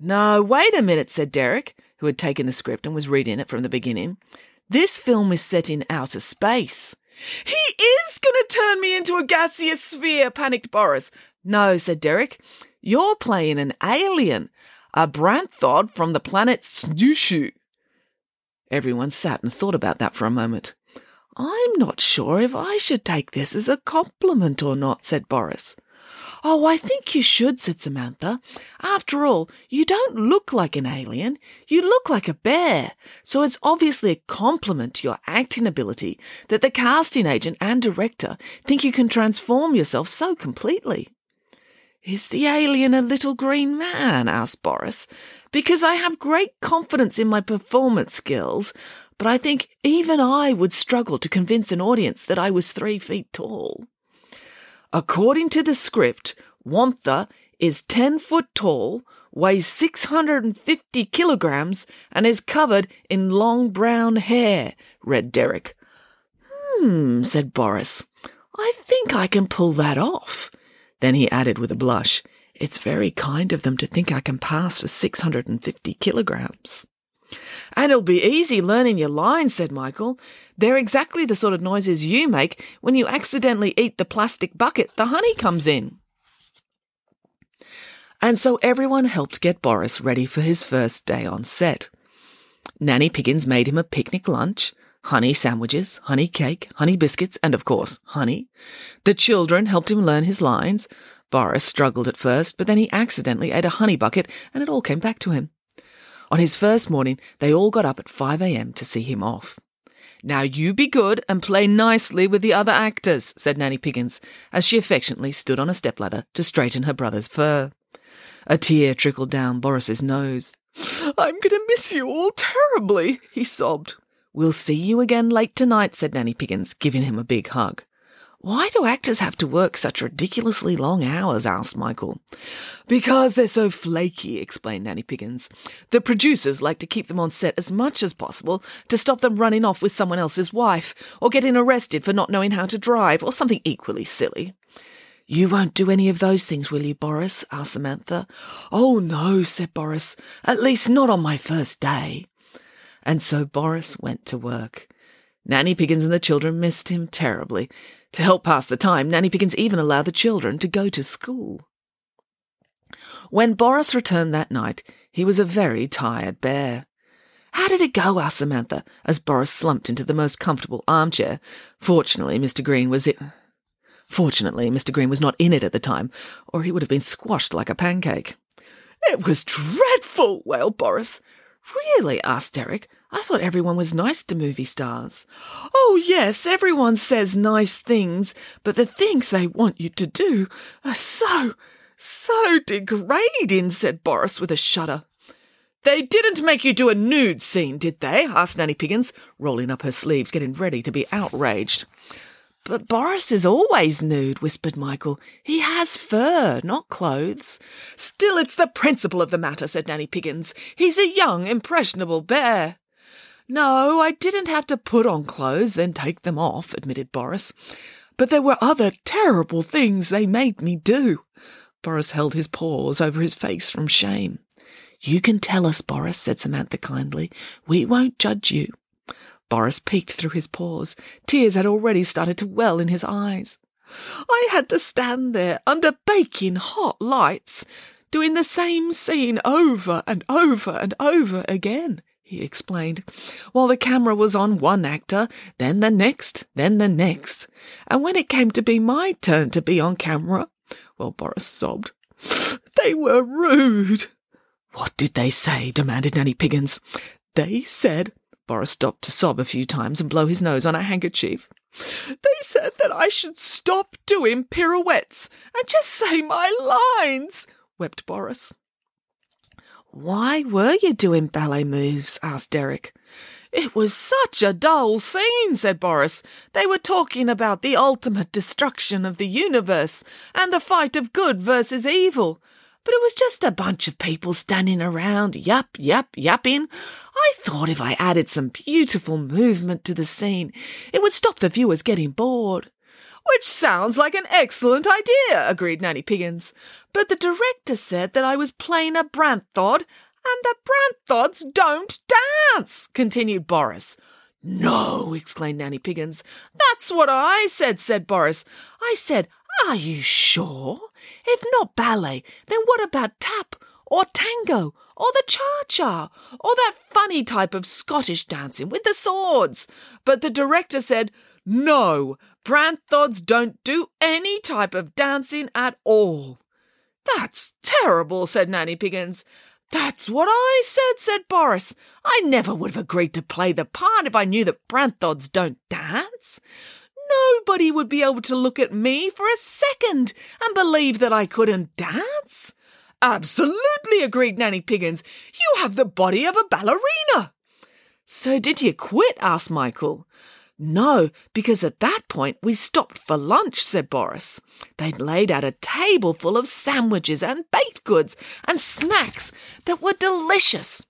No, 0.00 0.42
wait 0.42 0.74
a 0.74 0.82
minute, 0.82 1.10
said 1.10 1.30
Derek, 1.30 1.76
who 1.98 2.06
had 2.06 2.18
taken 2.18 2.46
the 2.46 2.52
script 2.52 2.86
and 2.86 2.94
was 2.94 3.08
reading 3.08 3.38
it 3.38 3.48
from 3.48 3.62
the 3.62 3.68
beginning. 3.68 4.16
This 4.68 4.98
film 4.98 5.30
is 5.30 5.40
set 5.40 5.70
in 5.70 5.84
outer 5.88 6.18
space. 6.18 6.96
He 7.44 7.52
is 7.52 8.18
going 8.18 8.34
to 8.34 8.46
turn 8.48 8.80
me 8.80 8.96
into 8.96 9.16
a 9.16 9.24
gaseous 9.24 9.82
sphere, 9.82 10.30
panicked 10.30 10.70
Boris. 10.70 11.10
No, 11.44 11.76
said 11.76 12.00
Derek. 12.00 12.40
You're 12.80 13.16
playing 13.16 13.58
an 13.58 13.74
alien, 13.82 14.50
a 14.92 15.08
Branthod 15.08 15.90
from 15.94 16.12
the 16.12 16.20
planet 16.20 16.60
Snushu. 16.60 17.52
Everyone 18.70 19.10
sat 19.10 19.42
and 19.42 19.52
thought 19.52 19.74
about 19.74 19.98
that 19.98 20.14
for 20.14 20.26
a 20.26 20.30
moment. 20.30 20.74
I'm 21.36 21.72
not 21.76 22.00
sure 22.00 22.40
if 22.40 22.54
I 22.54 22.76
should 22.76 23.04
take 23.04 23.32
this 23.32 23.54
as 23.54 23.68
a 23.68 23.78
compliment 23.78 24.62
or 24.62 24.76
not, 24.76 25.04
said 25.04 25.28
Boris. 25.28 25.76
Oh, 26.46 26.66
I 26.66 26.76
think 26.76 27.14
you 27.14 27.22
should, 27.22 27.58
said 27.58 27.80
Samantha. 27.80 28.38
After 28.82 29.24
all, 29.24 29.48
you 29.70 29.86
don't 29.86 30.14
look 30.14 30.52
like 30.52 30.76
an 30.76 30.84
alien. 30.84 31.38
You 31.68 31.80
look 31.80 32.10
like 32.10 32.28
a 32.28 32.34
bear. 32.34 32.92
So 33.22 33.42
it's 33.42 33.56
obviously 33.62 34.10
a 34.10 34.22
compliment 34.28 34.92
to 34.94 35.08
your 35.08 35.18
acting 35.26 35.66
ability 35.66 36.20
that 36.48 36.60
the 36.60 36.70
casting 36.70 37.24
agent 37.24 37.56
and 37.62 37.80
director 37.80 38.36
think 38.66 38.84
you 38.84 38.92
can 38.92 39.08
transform 39.08 39.74
yourself 39.74 40.06
so 40.06 40.34
completely. 40.34 41.08
Is 42.02 42.28
the 42.28 42.46
alien 42.46 42.92
a 42.92 43.00
little 43.00 43.34
green 43.34 43.78
man? 43.78 44.28
asked 44.28 44.62
Boris. 44.62 45.06
Because 45.50 45.82
I 45.82 45.94
have 45.94 46.18
great 46.18 46.60
confidence 46.60 47.18
in 47.18 47.26
my 47.26 47.40
performance 47.40 48.12
skills, 48.12 48.74
but 49.16 49.26
I 49.26 49.38
think 49.38 49.70
even 49.82 50.20
I 50.20 50.52
would 50.52 50.74
struggle 50.74 51.18
to 51.20 51.28
convince 51.30 51.72
an 51.72 51.80
audience 51.80 52.22
that 52.26 52.38
I 52.38 52.50
was 52.50 52.72
three 52.72 52.98
feet 52.98 53.32
tall. 53.32 53.86
According 54.94 55.48
to 55.48 55.62
the 55.64 55.74
script, 55.74 56.36
Wantha 56.64 57.28
is 57.58 57.82
10 57.82 58.20
foot 58.20 58.46
tall, 58.54 59.02
weighs 59.32 59.66
650 59.66 61.04
kilograms, 61.06 61.84
and 62.12 62.24
is 62.24 62.40
covered 62.40 62.86
in 63.10 63.32
long 63.32 63.70
brown 63.70 64.14
hair, 64.14 64.74
read 65.02 65.32
Derek. 65.32 65.76
Hmm, 66.46 67.24
said 67.24 67.52
Boris. 67.52 68.06
I 68.56 68.72
think 68.76 69.12
I 69.12 69.26
can 69.26 69.48
pull 69.48 69.72
that 69.72 69.98
off. 69.98 70.52
Then 71.00 71.16
he 71.16 71.28
added 71.28 71.58
with 71.58 71.72
a 71.72 71.76
blush, 71.76 72.22
It's 72.54 72.78
very 72.78 73.10
kind 73.10 73.52
of 73.52 73.62
them 73.62 73.76
to 73.78 73.88
think 73.88 74.12
I 74.12 74.20
can 74.20 74.38
pass 74.38 74.80
for 74.80 74.86
650 74.86 75.94
kilograms. 75.94 76.86
And 77.74 77.90
it'll 77.90 78.02
be 78.02 78.22
easy 78.22 78.60
learning 78.60 78.98
your 78.98 79.08
lines, 79.08 79.54
said 79.54 79.72
Michael. 79.72 80.18
They're 80.56 80.76
exactly 80.76 81.24
the 81.24 81.36
sort 81.36 81.54
of 81.54 81.60
noises 81.60 82.06
you 82.06 82.28
make 82.28 82.64
when 82.80 82.94
you 82.94 83.06
accidentally 83.06 83.74
eat 83.76 83.98
the 83.98 84.04
plastic 84.04 84.56
bucket 84.56 84.92
the 84.96 85.06
honey 85.06 85.34
comes 85.34 85.66
in. 85.66 85.98
And 88.22 88.38
so 88.38 88.58
everyone 88.62 89.04
helped 89.04 89.40
get 89.40 89.60
Boris 89.60 90.00
ready 90.00 90.24
for 90.24 90.40
his 90.40 90.62
first 90.62 91.04
day 91.04 91.26
on 91.26 91.44
set. 91.44 91.90
Nanny 92.80 93.10
Piggins 93.10 93.46
made 93.46 93.68
him 93.68 93.76
a 93.76 93.84
picnic 93.84 94.26
lunch, 94.26 94.72
honey 95.04 95.34
sandwiches, 95.34 96.00
honey 96.04 96.26
cake, 96.26 96.70
honey 96.76 96.96
biscuits, 96.96 97.38
and 97.42 97.54
of 97.54 97.64
course, 97.64 97.98
honey. 98.04 98.48
The 99.04 99.14
children 99.14 99.66
helped 99.66 99.90
him 99.90 100.00
learn 100.00 100.24
his 100.24 100.40
lines. 100.40 100.88
Boris 101.30 101.64
struggled 101.64 102.08
at 102.08 102.16
first, 102.16 102.56
but 102.56 102.66
then 102.66 102.78
he 102.78 102.90
accidentally 102.92 103.50
ate 103.50 103.64
a 103.64 103.76
honey 103.80 103.96
bucket 103.96 104.28
and 104.54 104.62
it 104.62 104.68
all 104.68 104.80
came 104.80 105.00
back 105.00 105.18
to 105.20 105.30
him. 105.30 105.50
On 106.34 106.40
his 106.40 106.56
first 106.56 106.90
morning, 106.90 107.20
they 107.38 107.54
all 107.54 107.70
got 107.70 107.84
up 107.84 108.00
at 108.00 108.08
5 108.08 108.42
a.m. 108.42 108.72
to 108.72 108.84
see 108.84 109.02
him 109.02 109.22
off. 109.22 109.60
Now 110.20 110.40
you 110.40 110.74
be 110.74 110.88
good 110.88 111.24
and 111.28 111.40
play 111.40 111.68
nicely 111.68 112.26
with 112.26 112.42
the 112.42 112.52
other 112.52 112.72
actors, 112.72 113.32
said 113.36 113.56
Nanny 113.56 113.78
Piggins, 113.78 114.20
as 114.52 114.66
she 114.66 114.76
affectionately 114.76 115.30
stood 115.30 115.60
on 115.60 115.70
a 115.70 115.74
stepladder 115.74 116.24
to 116.34 116.42
straighten 116.42 116.82
her 116.82 116.92
brother's 116.92 117.28
fur. 117.28 117.70
A 118.48 118.58
tear 118.58 118.96
trickled 118.96 119.30
down 119.30 119.60
Boris's 119.60 120.02
nose. 120.02 120.56
I'm 120.76 121.14
going 121.14 121.40
to 121.40 121.66
miss 121.68 121.92
you 121.92 122.08
all 122.08 122.32
terribly, 122.32 123.20
he 123.30 123.44
sobbed. 123.44 123.94
We'll 124.32 124.50
see 124.50 124.74
you 124.74 124.98
again 124.98 125.28
late 125.28 125.54
tonight, 125.54 125.94
said 125.94 126.14
Nanny 126.14 126.34
Piggins, 126.34 126.76
giving 126.76 127.02
him 127.02 127.16
a 127.16 127.22
big 127.22 127.46
hug. 127.46 127.84
Why 128.44 128.68
do 128.74 128.84
actors 128.84 129.20
have 129.20 129.36
to 129.36 129.46
work 129.46 129.74
such 129.74 130.02
ridiculously 130.02 130.76
long 130.76 131.02
hours? 131.02 131.46
asked 131.46 131.78
Michael. 131.78 132.20
Because 132.86 133.34
they're 133.34 133.48
so 133.48 133.70
flaky, 133.70 134.38
explained 134.38 134.84
Nanny 134.84 135.02
Piggins. 135.02 135.48
The 135.92 136.02
producers 136.02 136.60
like 136.60 136.78
to 136.80 136.86
keep 136.86 137.06
them 137.06 137.18
on 137.18 137.30
set 137.30 137.54
as 137.56 137.72
much 137.72 138.02
as 138.02 138.12
possible 138.12 138.62
to 138.88 138.98
stop 138.98 139.22
them 139.22 139.36
running 139.36 139.64
off 139.64 139.80
with 139.80 139.92
someone 139.92 140.18
else's 140.18 140.52
wife, 140.52 140.94
or 141.22 141.30
getting 141.30 141.56
arrested 141.56 142.04
for 142.04 142.12
not 142.12 142.28
knowing 142.28 142.50
how 142.50 142.66
to 142.66 142.76
drive, 142.76 143.22
or 143.22 143.32
something 143.32 143.62
equally 143.64 144.04
silly. 144.04 144.52
You 145.26 145.48
won't 145.48 145.72
do 145.72 145.90
any 145.90 146.10
of 146.10 146.18
those 146.18 146.44
things, 146.44 146.70
will 146.70 146.84
you, 146.84 146.94
Boris? 146.94 147.46
asked 147.50 147.72
Samantha. 147.72 148.26
Oh, 148.70 148.98
no, 148.98 149.42
said 149.42 149.72
Boris. 149.72 150.16
At 150.44 150.62
least 150.62 150.90
not 150.90 151.08
on 151.08 151.22
my 151.22 151.38
first 151.38 151.80
day. 151.80 152.26
And 153.04 153.22
so 153.22 153.46
Boris 153.46 153.98
went 153.98 154.26
to 154.26 154.36
work. 154.36 154.86
Nanny 155.46 155.74
Piggins 155.74 156.04
and 156.04 156.12
the 156.12 156.20
children 156.20 156.60
missed 156.60 156.88
him 156.88 157.06
terribly. 157.06 157.68
To 158.12 158.22
help 158.22 158.44
pass 158.44 158.66
the 158.66 158.76
time, 158.76 159.10
Nanny 159.10 159.28
Piggins 159.28 159.56
even 159.56 159.78
allowed 159.78 160.06
the 160.06 160.12
children 160.12 160.58
to 160.58 160.68
go 160.68 160.88
to 160.88 161.02
school. 161.02 161.60
When 163.30 163.54
Boris 163.54 163.94
returned 163.94 164.32
that 164.32 164.50
night, 164.50 164.82
he 165.10 165.24
was 165.24 165.38
a 165.38 165.44
very 165.44 165.86
tired 165.86 166.40
bear. 166.40 166.86
How 167.52 167.68
did 167.68 167.80
it 167.80 167.92
go? 167.92 168.18
asked 168.18 168.38
Samantha, 168.38 168.84
as 169.04 169.18
Boris 169.18 169.50
slumped 169.50 169.88
into 169.88 170.04
the 170.04 170.14
most 170.14 170.40
comfortable 170.40 170.82
armchair. 170.88 171.40
Fortunately, 171.80 172.38
Mr. 172.38 172.64
Green 172.64 172.90
was 172.90 173.06
it. 173.06 173.18
Fortunately, 174.06 174.70
Mr. 174.70 174.92
Green 174.92 175.08
was 175.08 175.20
not 175.20 175.36
in 175.38 175.52
it 175.52 175.64
at 175.64 175.72
the 175.72 175.78
time, 175.78 176.10
or 176.52 176.62
he 176.62 176.72
would 176.72 176.82
have 176.82 176.88
been 176.88 177.00
squashed 177.00 177.54
like 177.54 177.70
a 177.70 177.74
pancake. 177.74 178.36
It 179.08 179.26
was 179.26 179.44
dreadful, 179.44 180.42
wailed 180.44 180.76
Boris. 180.76 181.20
Really? 181.74 182.22
asked 182.22 182.54
Derek. 182.54 182.88
I 183.10 183.22
thought 183.22 183.40
everyone 183.40 183.76
was 183.76 183.94
nice 183.94 184.24
to 184.24 184.34
movie 184.34 184.64
stars. 184.64 185.26
Oh, 185.72 186.02
yes, 186.04 186.46
everyone 186.46 186.96
says 186.96 187.36
nice 187.36 187.78
things, 187.78 188.34
but 188.64 188.74
the 188.74 188.86
things 188.86 189.30
they 189.30 189.46
want 189.46 189.80
you 189.80 189.88
to 189.90 190.06
do 190.06 190.48
are 190.84 190.94
so, 190.94 191.54
so 191.96 192.58
degrading, 192.66 193.70
said 193.70 194.02
Boris 194.02 194.40
with 194.40 194.50
a 194.50 194.56
shudder. 194.56 195.04
They 195.84 196.02
didn't 196.02 196.42
make 196.42 196.64
you 196.64 196.72
do 196.72 196.88
a 196.88 196.94
nude 196.94 197.40
scene, 197.40 197.78
did 197.78 198.00
they? 198.00 198.24
asked 198.24 198.58
Nanny 198.58 198.74
Piggins, 198.74 199.12
rolling 199.38 199.70
up 199.70 199.82
her 199.82 199.92
sleeves, 199.92 200.30
getting 200.30 200.54
ready 200.54 200.82
to 200.82 200.90
be 200.90 201.06
outraged. 201.12 201.84
But 202.64 202.88
Boris 202.88 203.30
is 203.30 203.44
always 203.44 204.02
nude, 204.02 204.40
whispered 204.40 204.74
Michael. 204.74 205.20
He 205.42 205.60
has 205.60 205.98
fur, 205.98 206.62
not 206.64 206.88
clothes. 206.88 207.60
Still, 207.94 208.38
it's 208.38 208.54
the 208.54 208.66
principle 208.66 209.20
of 209.20 209.30
the 209.30 209.36
matter, 209.36 209.68
said 209.68 209.86
Nanny 209.86 210.06
Piggins. 210.06 210.54
He's 210.74 210.96
a 210.96 211.14
young, 211.14 211.46
impressionable 211.46 212.22
bear. 212.22 212.76
No, 213.46 214.00
I 214.00 214.12
didn't 214.12 214.48
have 214.48 214.66
to 214.68 214.78
put 214.78 215.04
on 215.04 215.24
clothes, 215.24 215.74
then 215.74 215.92
take 215.92 216.22
them 216.22 216.38
off, 216.38 216.72
admitted 216.72 217.12
Boris. 217.12 217.52
But 218.16 218.30
there 218.30 218.40
were 218.40 218.56
other 218.62 218.92
terrible 219.04 219.62
things 219.62 220.08
they 220.08 220.26
made 220.26 220.62
me 220.62 220.76
do. 220.76 221.20
Boris 221.82 222.12
held 222.12 222.32
his 222.32 222.48
paws 222.48 222.98
over 222.98 223.20
his 223.20 223.34
face 223.34 223.68
from 223.68 223.86
shame. 223.86 224.38
You 225.02 225.20
can 225.20 225.38
tell 225.38 225.66
us, 225.66 225.82
Boris, 225.82 226.16
said 226.16 226.40
Samantha 226.40 226.78
kindly. 226.78 227.30
We 227.66 227.84
won't 227.84 228.18
judge 228.18 228.50
you. 228.50 228.68
Boris 229.48 229.78
peeked 229.78 230.12
through 230.12 230.30
his 230.30 230.46
paws. 230.46 230.96
Tears 231.26 231.54
had 231.54 231.66
already 231.66 232.02
started 232.02 232.38
to 232.38 232.46
well 232.46 232.80
in 232.80 232.88
his 232.88 233.04
eyes. 233.04 233.58
I 234.28 234.48
had 234.50 234.68
to 234.70 234.78
stand 234.78 235.34
there 235.34 235.60
under 235.66 235.92
baking 236.06 236.56
hot 236.56 237.00
lights, 237.00 237.64
doing 238.10 238.34
the 238.34 238.44
same 238.44 238.92
scene 238.92 239.40
over 239.44 240.02
and 240.06 240.24
over 240.28 240.72
and 240.72 240.94
over 240.98 241.44
again, 241.48 242.02
he 242.22 242.42
explained, 242.42 243.04
while 243.52 243.66
the 243.66 243.76
camera 243.76 244.14
was 244.14 244.34
on 244.34 244.58
one 244.58 244.86
actor, 244.86 245.28
then 245.58 245.80
the 245.80 245.90
next, 245.90 246.46
then 246.54 246.78
the 246.78 246.88
next. 246.88 247.46
And 247.86 248.02
when 248.02 248.16
it 248.16 248.30
came 248.30 248.50
to 248.52 248.62
be 248.62 248.78
my 248.78 249.12
turn 249.20 249.50
to 249.50 249.60
be 249.60 249.78
on 249.78 249.96
camera, 249.96 250.48
well, 250.96 251.10
Boris 251.10 251.44
sobbed, 251.44 251.92
they 252.82 252.94
were 252.94 253.22
rude. 253.22 254.06
What 254.72 254.96
did 254.96 255.14
they 255.14 255.28
say? 255.28 255.70
demanded 255.70 256.16
Nanny 256.16 256.34
Piggins. 256.34 256.80
They 257.34 257.60
said 257.60 258.12
Boris 258.46 258.70
stopped 258.70 259.02
to 259.02 259.12
sob 259.12 259.40
a 259.40 259.44
few 259.44 259.64
times 259.64 260.00
and 260.00 260.10
blow 260.10 260.26
his 260.26 260.42
nose 260.42 260.66
on 260.66 260.74
a 260.74 260.82
handkerchief. 260.82 261.48
They 262.08 262.38
said 262.42 262.72
that 262.78 262.92
I 262.92 263.08
should 263.08 263.38
stop 263.38 263.96
doing 264.06 264.44
pirouettes 264.44 265.28
and 265.56 265.66
just 265.66 265.88
say 265.88 266.22
my 266.22 266.54
lines, 267.00 267.46
wept 267.78 268.06
Boris. 268.06 268.54
Why 269.90 270.42
were 270.42 270.76
you 270.82 270.92
doing 270.92 271.28
ballet 271.28 271.64
moves? 271.64 272.18
asked 272.22 272.50
Derek. 272.50 272.92
It 273.52 273.76
was 273.76 273.94
such 273.94 274.42
a 274.42 274.52
dull 274.52 274.98
scene, 274.98 275.54
said 275.54 275.78
Boris. 275.78 276.24
They 276.52 276.66
were 276.66 276.78
talking 276.78 277.28
about 277.28 277.62
the 277.62 277.76
ultimate 277.76 278.32
destruction 278.32 279.06
of 279.06 279.16
the 279.16 279.28
universe 279.28 280.02
and 280.34 280.52
the 280.52 280.58
fight 280.58 280.96
of 280.96 281.12
good 281.12 281.40
versus 281.40 281.86
evil. 281.86 282.42
But 282.84 282.94
it 282.94 283.02
was 283.02 283.14
just 283.14 283.42
a 283.42 283.50
bunch 283.50 283.88
of 283.88 283.98
people 283.98 284.34
standing 284.34 284.82
around, 284.82 285.34
yup, 285.34 285.68
yup, 285.78 286.12
yupping. 286.16 286.66
I 287.16 287.32
thought 287.38 287.68
if 287.68 287.80
I 287.80 287.96
added 287.98 288.28
some 288.28 288.48
beautiful 288.48 289.16
movement 289.16 289.84
to 289.84 289.94
the 289.94 290.04
scene, 290.04 290.52
it 290.92 291.00
would 291.00 291.12
stop 291.12 291.38
the 291.38 291.48
viewers 291.48 291.82
getting 291.82 292.10
bored. 292.10 292.70
Which 293.26 293.48
sounds 293.48 293.96
like 293.96 294.14
an 294.14 294.26
excellent 294.30 294.86
idea, 294.86 295.48
agreed 295.48 295.80
Nanny 295.80 296.02
Piggins. 296.02 296.52
But 296.92 297.08
the 297.08 297.16
director 297.16 297.74
said 297.74 298.12
that 298.12 298.24
I 298.24 298.36
was 298.36 298.50
playing 298.50 298.96
a 298.96 299.04
Branthod, 299.04 299.84
and 300.26 300.38
the 300.42 300.54
Branthods 301.08 301.42
don't 301.52 301.98
dance, 302.54 302.88
continued 302.88 303.46
Boris. 303.46 303.96
No, 304.42 305.14
exclaimed 305.14 305.58
Nanny 305.58 305.78
Piggins. 305.78 306.22
That's 306.54 306.90
what 306.90 307.08
I 307.08 307.46
said, 307.50 307.80
said 307.80 308.06
Boris. 308.06 308.44
I 308.82 308.94
said, 308.94 309.28
Are 309.66 309.76
you 309.76 310.02
sure? 310.02 310.80
If 311.26 311.44
not 311.52 311.76
ballet, 311.76 312.22
then 312.46 312.60
what 312.64 312.82
about 312.82 313.20
tap 313.20 313.56
or 313.86 314.04
tango 314.12 314.74
or 314.96 315.06
the 315.14 315.22
cha-cha 315.26 316.08
or 316.40 316.54
that 316.56 316.74
funny 316.90 317.22
type 317.24 317.54
of 317.54 317.66
Scottish 317.66 318.26
dancing 318.26 318.68
with 318.68 318.82
the 318.84 318.94
swords? 318.94 319.66
But 320.04 320.22
the 320.22 320.30
director 320.30 320.82
said, 320.82 321.12
no, 321.46 322.16
Branthods 322.44 323.24
don't 323.24 323.62
do 323.64 323.88
any 324.00 324.40
type 324.40 324.74
of 324.74 324.94
dancing 324.94 325.50
at 325.54 325.78
all. 325.84 326.40
That's 327.16 327.54
terrible, 327.62 328.26
said 328.26 328.48
Nanny 328.48 328.76
Piggins. 328.76 329.24
That's 329.70 330.08
what 330.08 330.28
I 330.30 330.62
said, 330.64 330.98
said 330.98 331.28
Boris. 331.28 331.74
I 332.04 332.22
never 332.24 332.54
would 332.54 332.70
have 332.72 332.82
agreed 332.82 333.12
to 333.14 333.22
play 333.22 333.52
the 333.52 333.64
part 333.64 334.06
if 334.06 334.14
I 334.14 334.24
knew 334.24 334.44
that 334.44 334.68
Branthods 334.68 335.30
don't 335.30 335.58
dance. 335.68 336.40
Nobody 337.14 337.70
would 337.70 337.88
be 337.88 338.02
able 338.02 338.22
to 338.22 338.36
look 338.36 338.58
at 338.58 338.72
me 338.72 339.10
for 339.10 339.26
a 339.26 339.36
second 339.36 340.12
and 340.42 340.54
believe 340.54 340.98
that 340.98 341.12
I 341.12 341.26
couldn't 341.26 341.76
dance. 341.76 342.54
Absolutely, 343.02 344.02
agreed 344.02 344.38
Nanny 344.38 344.60
Piggins. 344.60 345.02
You 345.34 345.62
have 345.62 345.76
the 345.76 345.84
body 345.84 346.24
of 346.24 346.36
a 346.36 346.48
ballerina. 346.50 347.32
So 348.04 348.38
did 348.38 348.62
you 348.62 348.72
quit? 348.72 349.16
asked 349.20 349.50
Michael. 349.50 350.06
No, 350.58 351.10
because 351.32 351.64
at 351.64 351.80
that 351.80 352.02
point 352.08 352.36
we 352.42 352.54
stopped 352.54 352.98
for 352.98 353.16
lunch, 353.16 353.62
said 353.62 353.90
Boris. 353.90 354.40
They'd 354.76 355.00
laid 355.00 355.30
out 355.30 355.42
a 355.42 355.52
table 355.52 356.14
full 356.14 356.36
of 356.36 356.46
sandwiches 356.46 357.22
and 357.22 357.50
baked 357.50 357.82
goods 357.84 358.16
and 358.44 358.60
snacks 358.60 359.32
that 359.64 359.82
were 359.82 359.94
delicious. 359.94 360.86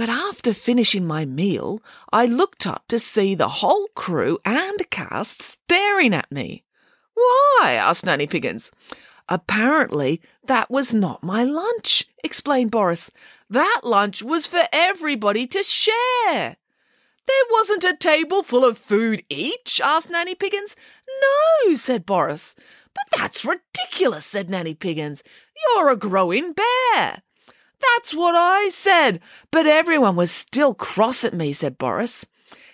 But 0.00 0.08
after 0.08 0.54
finishing 0.54 1.06
my 1.06 1.26
meal, 1.26 1.82
I 2.10 2.24
looked 2.24 2.66
up 2.66 2.88
to 2.88 2.98
see 2.98 3.34
the 3.34 3.60
whole 3.60 3.88
crew 3.88 4.38
and 4.46 4.78
cast 4.88 5.42
staring 5.42 6.14
at 6.14 6.32
me. 6.32 6.64
Why? 7.12 7.72
asked 7.78 8.06
Nanny 8.06 8.26
Piggins. 8.26 8.70
Apparently, 9.28 10.22
that 10.46 10.70
was 10.70 10.94
not 10.94 11.22
my 11.22 11.44
lunch, 11.44 12.08
explained 12.24 12.70
Boris. 12.70 13.10
That 13.50 13.82
lunch 13.84 14.22
was 14.22 14.46
for 14.46 14.62
everybody 14.72 15.46
to 15.48 15.62
share. 15.62 16.56
There 17.26 17.46
wasn't 17.50 17.84
a 17.84 17.94
table 17.94 18.42
full 18.42 18.64
of 18.64 18.78
food 18.78 19.22
each? 19.28 19.82
asked 19.84 20.08
Nanny 20.08 20.34
Piggins. 20.34 20.76
No, 21.66 21.74
said 21.74 22.06
Boris. 22.06 22.56
But 22.94 23.04
that's 23.18 23.44
ridiculous, 23.44 24.24
said 24.24 24.48
Nanny 24.48 24.74
Piggins. 24.74 25.22
You're 25.76 25.90
a 25.90 25.96
growing 25.96 26.54
bear. 26.54 27.20
That's 27.80 28.14
what 28.14 28.34
I 28.34 28.68
said, 28.68 29.20
but 29.50 29.66
everyone 29.66 30.16
was 30.16 30.30
still 30.30 30.74
cross 30.74 31.24
at 31.24 31.34
me, 31.34 31.52
said 31.52 31.78
Boris. 31.78 32.28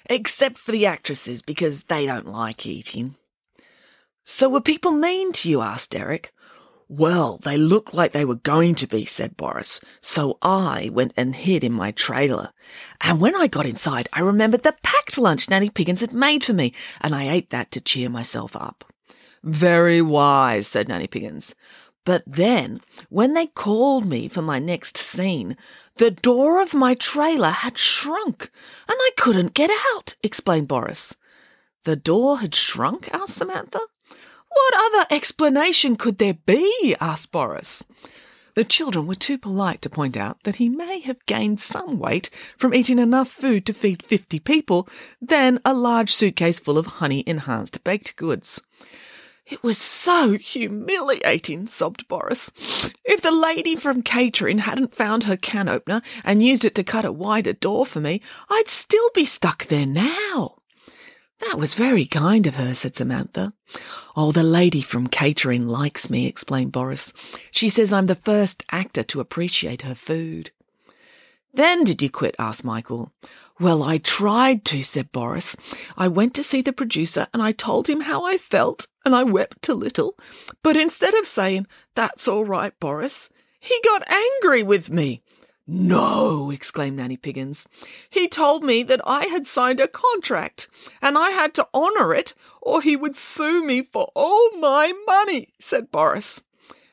Except 0.09 0.57
for 0.59 0.73
the 0.73 0.87
actresses, 0.87 1.43
because 1.43 1.85
they 1.85 2.07
don't 2.07 2.29
like 2.29 2.67
eating. 2.67 3.17
So 4.25 4.49
were 4.49 4.61
people 4.61 4.93
mean 4.93 5.33
to 5.33 5.51
you? 5.51 5.61
asked 5.61 5.91
Derek. 5.91 6.33
Well, 6.89 7.39
they 7.39 7.57
looked 7.57 7.95
like 7.95 8.13
they 8.13 8.25
were 8.25 8.37
going 8.37 8.77
to 8.77 8.87
be, 8.87 9.05
said 9.05 9.37
Boris. 9.37 9.81
So 9.99 10.39
I 10.41 10.91
went 10.93 11.13
and 11.17 11.35
hid 11.35 11.65
in 11.65 11.73
my 11.73 11.91
trailer. 11.91 12.51
And 13.01 13.21
when 13.21 13.35
I 13.35 13.49
got 13.49 13.67
inside, 13.67 14.09
I 14.13 14.21
remembered 14.21 14.63
the 14.63 14.77
packed 14.85 15.19
lunch 15.19 15.51
Nanny 15.51 15.69
Piggins 15.69 16.01
had 16.01 16.13
made 16.13 16.45
for 16.45 16.53
me, 16.53 16.73
and 17.01 17.15
I 17.15 17.29
ate 17.29 17.51
that 17.51 17.73
to 17.73 17.81
cheer 17.81 18.09
myself 18.09 18.55
up. 18.55 18.85
Very 19.43 20.01
wise, 20.01 20.69
said 20.69 20.89
Nanny 20.89 21.09
Piggins. 21.09 21.55
But 22.07 22.23
then, 22.25 22.81
when 23.11 23.35
they 23.35 23.49
called 23.49 24.07
me 24.07 24.29
for 24.29 24.41
my 24.41 24.61
next 24.61 24.97
scene, 24.97 25.57
the 25.97 26.13
door 26.13 26.63
of 26.63 26.73
my 26.73 26.95
trailer 26.95 27.51
had 27.51 27.77
shrunk 27.77 28.49
and 28.89 28.97
I 28.97 29.11
couldn't 29.19 29.55
get 29.55 29.73
out, 29.93 30.15
explained 30.23 30.69
Boris. 30.69 31.17
The 31.83 31.97
door 31.97 32.39
had 32.39 32.55
shrunk? 32.55 33.13
asked 33.13 33.35
Samantha. 33.35 33.81
What 34.49 34.75
other 34.77 35.07
explanation 35.11 35.97
could 35.97 36.19
there 36.19 36.39
be? 36.47 36.95
asked 37.01 37.33
Boris. 37.33 37.85
The 38.55 38.63
children 38.63 39.09
were 39.09 39.17
too 39.17 39.37
polite 39.37 39.83
to 39.83 39.91
point 39.91 40.17
out 40.17 40.45
that 40.45 40.57
he 40.57 40.69
may 40.69 41.01
have 41.01 41.27
gained 41.27 41.59
some 41.61 41.99
weight 41.99 42.31
from 42.57 42.73
eating 42.73 43.01
enough 43.01 43.29
food 43.29 43.67
to 43.67 43.75
feed 43.75 44.03
fifty 44.03 44.39
people, 44.39 44.89
then 45.21 45.59
a 45.65 45.75
large 45.75 46.15
suitcase 46.15 46.61
full 46.61 46.79
of 46.79 46.87
honey 46.87 47.25
enhanced 47.27 47.83
baked 47.83 48.15
goods. 48.15 48.63
It 49.49 49.63
was 49.63 49.79
so 49.79 50.33
humiliating, 50.33 51.69
sobbed 51.69 52.09
Boris. 52.09 52.51
If 53.05 53.23
the 53.23 53.31
lady 53.31 53.77
from 53.77 54.03
catering 54.03 54.59
hadn't 54.59 54.95
found 54.95 55.25
her 55.25 55.37
can 55.37 55.69
opener 55.69 56.03
and 56.25 56.43
used 56.43 56.65
it 56.65 56.75
to 56.75 56.83
cut 56.83 57.05
a 57.05 57.13
wider 57.13 57.53
door 57.53 57.87
for 57.87 58.01
me, 58.01 58.21
I'd 58.51 58.69
still 58.69 59.09
be 59.15 59.25
stuck 59.25 59.67
there 59.67 59.87
now. 59.87 60.57
That 61.41 61.59
was 61.59 61.75
very 61.75 62.07
kind 62.07 62.47
of 62.47 62.57
her, 62.57 62.75
said 62.75 62.97
Samantha. 62.97 63.53
Oh, 64.17 64.33
the 64.33 64.43
lady 64.43 64.81
from 64.81 65.07
catering 65.07 65.69
likes 65.69 66.11
me, 66.11 66.27
explained 66.27 66.73
Boris. 66.73 67.13
She 67.53 67.69
says 67.69 67.93
I'm 67.93 68.07
the 68.07 68.15
first 68.17 68.65
actor 68.73 69.05
to 69.05 69.21
appreciate 69.21 69.83
her 69.83 69.95
food. 69.95 70.51
Then 71.55 71.85
did 71.85 72.03
you 72.03 72.11
quit? 72.11 72.35
asked 72.39 72.65
Michael. 72.65 73.13
Well, 73.59 73.83
I 73.83 73.97
tried 73.99 74.67
to, 74.67 74.83
said 74.83 75.13
Boris. 75.13 75.57
I 75.97 76.09
went 76.09 76.35
to 76.35 76.43
see 76.43 76.61
the 76.61 76.75
producer 76.75 77.27
and 77.33 77.43
I 77.43 77.53
told 77.53 77.89
him 77.89 78.03
how 78.03 78.25
I 78.25 78.37
felt 78.37 78.87
and 79.05 79.15
I 79.15 79.23
wept 79.23 79.69
a 79.69 79.75
little. 79.75 80.19
But 80.63 80.77
instead 80.77 81.15
of 81.15 81.27
saying, 81.27 81.67
That's 81.95 82.29
all 82.29 82.45
right, 82.45 82.79
Boris, 82.79 83.31
he 83.59 83.81
got 83.83 84.11
angry 84.11 84.63
with 84.63 84.91
me. 84.91 85.23
No, 85.67 86.51
exclaimed 86.51 86.99
Nanny 86.99 87.17
Piggins. 87.17 87.67
He 88.09 88.29
told 88.29 88.63
me 88.63 88.83
that 88.85 89.01
I 89.05 89.25
had 89.27 89.47
signed 89.47 89.81
a 89.81 89.89
contract 89.89 90.69
and 91.03 91.19
I 91.19 91.31
had 91.31 91.55
to 91.55 91.67
honour 91.75 92.15
it 92.15 92.35
or 92.61 92.83
he 92.83 92.95
would 92.95 93.17
sue 93.17 93.65
me 93.65 93.83
for 93.83 94.11
all 94.15 94.51
my 94.59 94.93
money, 95.07 95.55
said 95.59 95.91
Boris. 95.91 96.45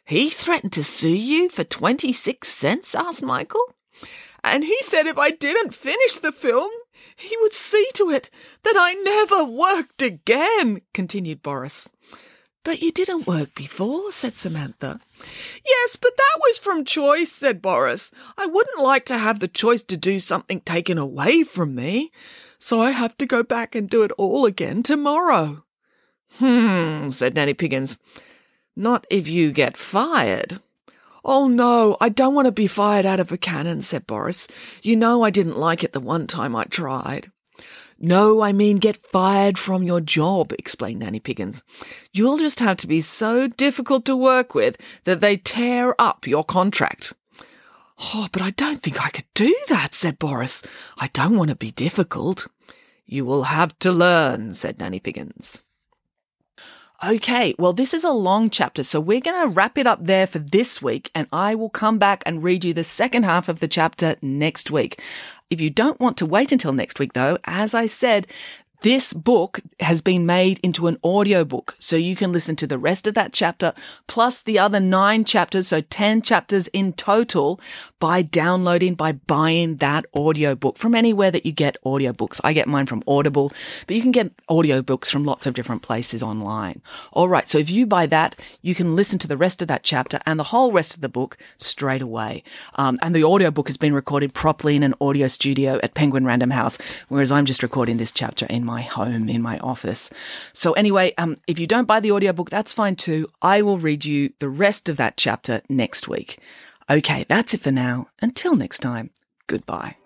He 0.06 0.30
threatened 0.30 0.73
to 0.73 0.84
sue 0.84 1.10
you 1.10 1.49
for 1.49 1.63
26 1.63 2.47
cents? 2.47 2.95
asked 2.95 3.21
Michael. 3.21 3.76
And 4.43 4.65
he 4.65 4.77
said 4.82 5.08
if 5.08 5.17
I 5.17 5.32
didn't 5.32 5.73
finish 5.73 6.15
the 6.15 6.32
film, 6.32 6.69
he 7.15 7.36
would 7.38 7.53
see 7.53 7.88
to 7.93 8.10
it 8.10 8.29
that 8.63 8.75
I 8.77 8.93
never 8.93 9.43
worked 9.43 10.01
again, 10.01 10.82
continued 10.93 11.41
Boris. 11.41 11.89
But 12.63 12.82
you 12.82 12.91
didn't 12.91 13.27
work 13.27 13.56
before, 13.56 14.12
said 14.12 14.36
Samantha. 14.36 15.01
Yes, 15.65 15.97
but 15.97 16.15
that 16.15 16.39
was 16.39 16.58
from 16.58 16.86
choice, 16.86 17.32
said 17.32 17.62
Boris. 17.62 18.12
I 18.38 18.45
wouldn't 18.45 18.82
like 18.82 19.06
to 19.06 19.17
have 19.17 19.39
the 19.39 19.49
choice 19.49 19.84
to 19.84 19.97
do 19.97 20.17
something 20.19 20.62
taken 20.62 20.97
away 20.97 21.43
from 21.43 21.75
me, 21.75 22.12
so 22.60 22.82
I 22.82 22.91
have 22.91 23.17
to 23.17 23.25
go 23.25 23.43
back 23.43 23.75
and 23.75 23.89
do 23.89 24.03
it 24.03 24.12
all 24.17 24.45
again 24.45 24.82
tomorrow. 24.82 25.65
Hmm, 26.38 27.10
said 27.10 27.36
Nanny 27.36 27.53
Piggins. 27.53 27.99
Not 28.75 29.06
if 29.10 29.27
you 29.27 29.51
get 29.51 29.77
fired. 29.77 30.62
Oh 31.26 31.48
no, 31.48 31.96
I 32.02 32.10
don't 32.10 32.36
want 32.36 32.48
to 32.48 32.52
be 32.52 32.68
fired 32.68 33.06
out 33.06 33.20
of 33.20 33.32
a 33.32 33.38
cannon, 33.38 33.82
said 33.82 34.06
Boris. 34.06 34.48
You 34.82 34.96
know 34.96 35.24
I 35.24 35.30
didn't 35.30 35.58
like 35.58 35.84
it 35.84 35.94
the 35.94 36.00
one 36.00 36.28
time 36.28 36.56
I 36.56 36.66
tried. 36.66 37.32
No, 37.98 38.42
I 38.42 38.52
mean 38.52 38.78
get 38.78 38.98
fired 38.98 39.58
from 39.58 39.84
your 39.84 40.02
job, 40.02 40.52
explained 40.52 41.00
Nanny 41.00 41.22
Piggins. 41.22 41.62
You'll 42.12 42.38
just 42.38 42.60
have 42.60 42.76
to 42.78 42.88
be 42.88 43.00
so 43.00 43.48
difficult 43.48 44.04
to 44.06 44.18
work 44.18 44.54
with 44.54 44.78
that 45.06 45.22
they 45.22 45.38
tear 45.38 45.96
up 45.98 46.28
your 46.28 46.44
contract. 46.44 47.14
Oh, 48.00 48.28
but 48.34 48.42
I 48.42 48.50
don't 48.50 48.82
think 48.82 49.04
I 49.04 49.10
could 49.10 49.28
do 49.34 49.56
that, 49.70 49.94
said 49.94 50.20
Boris. 50.20 50.64
I 50.98 51.08
don't 51.14 51.38
want 51.38 51.52
to 51.52 51.56
be 51.56 51.72
difficult. 51.72 52.48
You 53.06 53.24
will 53.24 53.44
have 53.44 53.78
to 53.80 53.92
learn, 53.92 54.52
said 54.52 54.80
Nanny 54.80 55.00
Piggins. 55.00 55.64
Okay, 57.06 57.54
well, 57.60 57.74
this 57.74 57.94
is 57.94 58.06
a 58.06 58.12
long 58.12 58.50
chapter, 58.50 58.82
so 58.82 59.02
we're 59.02 59.20
going 59.20 59.50
to 59.50 59.54
wrap 59.54 59.78
it 59.78 59.86
up 59.86 60.06
there 60.06 60.26
for 60.26 60.39
this 60.39 60.82
week, 60.82 61.12
and 61.13 61.28
I 61.34 61.54
will 61.54 61.70
come 61.70 62.00
back 62.00 62.24
and 62.26 62.42
read 62.42 62.63
you 62.63 62.74
the 62.74 62.86
second 62.86 63.24
half 63.24 63.50
of 63.50 63.60
the 63.60 63.68
chapter 63.68 64.16
next 64.22 64.72
week. 64.72 65.02
If 65.50 65.60
you 65.60 65.70
don't 65.70 66.00
want 66.00 66.16
to 66.18 66.26
wait 66.26 66.54
until 66.54 66.72
next 66.72 67.00
week, 67.00 67.12
though, 67.12 67.39
as 67.44 67.74
I 67.74 67.88
said, 67.88 68.28
this 68.84 69.13
book 69.13 69.62
has 69.80 70.02
been 70.02 70.26
made 70.26 70.60
into 70.62 70.88
an 70.88 70.98
audiobook, 71.06 71.76
so 71.80 71.96
you 71.96 72.17
can 72.17 72.34
listen 72.34 72.58
to 72.58 72.67
the 72.67 72.78
rest 72.78 73.08
of 73.08 73.13
that 73.13 73.32
chapter 73.32 73.74
plus 74.08 74.41
the 74.41 74.60
other 74.60 74.82
nine 74.82 75.24
chapters, 75.24 75.69
so 75.69 75.80
10 75.80 76.22
chapters 76.22 76.67
in 76.67 76.91
total 76.91 77.62
by 78.04 78.22
downloading, 78.22 78.93
by 78.96 79.13
buying 79.13 79.78
that 79.78 80.06
audiobook 80.13 80.78
from 80.78 80.93
anywhere 80.93 81.32
that 81.32 81.46
you 81.46 81.54
get 81.54 81.78
audiobooks. 81.86 82.41
I 82.43 82.52
get 82.52 82.67
mine 82.67 82.86
from 82.86 83.02
Audible, 83.08 83.54
but 83.88 83.96
you 83.96 84.02
can 84.02 84.12
get 84.12 84.36
audiobooks 84.48 85.10
from 85.10 85.24
lots 85.24 85.48
of 85.48 85.54
different 85.54 85.84
places 85.84 86.22
online. 86.22 86.82
All 87.13 87.30
right. 87.30 87.48
So 87.48 87.60
if 87.60 87.69
you 87.69 87.86
buy 87.86 88.06
that, 88.08 88.36
you 88.62 88.76
can 88.76 88.98
listen 88.98 89.19
to 89.19 89.28
the 89.30 89.38
rest 89.38 89.62
of 89.62 89.69
that 89.69 89.84
chapter 89.84 90.19
and 90.26 90.38
the 90.38 90.43
whole 90.43 90.74
rest 90.74 90.96
of 90.96 91.00
the 91.00 91.08
book 91.08 91.38
straight 91.56 92.02
away. 92.02 92.43
Um, 92.76 92.98
and 93.02 93.15
the 93.15 93.24
audiobook 93.24 93.69
has 93.69 93.78
been 93.78 93.93
recorded 93.93 94.34
properly 94.34 94.76
in 94.76 94.84
an 94.84 94.96
audio 95.00 95.30
studio 95.30 95.80
at 95.82 95.93
Penguin 95.93 96.26
Random 96.26 96.50
House, 96.50 96.78
whereas 97.08 97.32
I'm 97.32 97.46
just 97.46 97.63
recording 97.63 97.96
this 97.96 98.12
chapter 98.12 98.46
in 98.48 98.65
my 98.74 98.82
home, 98.82 99.30
in 99.30 99.42
my 99.42 99.58
office. 99.60 100.10
So 100.52 100.74
anyway, 100.74 101.14
um, 101.18 101.38
if 101.48 101.60
you 101.60 101.68
don't 101.68 101.92
buy 101.92 102.00
the 102.00 102.12
audiobook, 102.12 102.50
that's 102.50 102.74
fine 102.74 102.96
too. 102.96 103.22
I 103.42 103.62
will 103.62 103.78
read 103.78 104.04
you 104.06 104.34
the 104.40 104.50
rest 104.50 104.90
of 104.90 104.98
that 104.98 105.18
chapter 105.18 105.62
next 105.70 106.08
week. 106.08 106.40
Okay, 106.90 107.26
that's 107.28 107.54
it 107.54 107.62
for 107.62 107.72
now. 107.72 108.08
Until 108.22 108.56
next 108.56 108.80
time, 108.80 109.12
goodbye. 109.48 110.03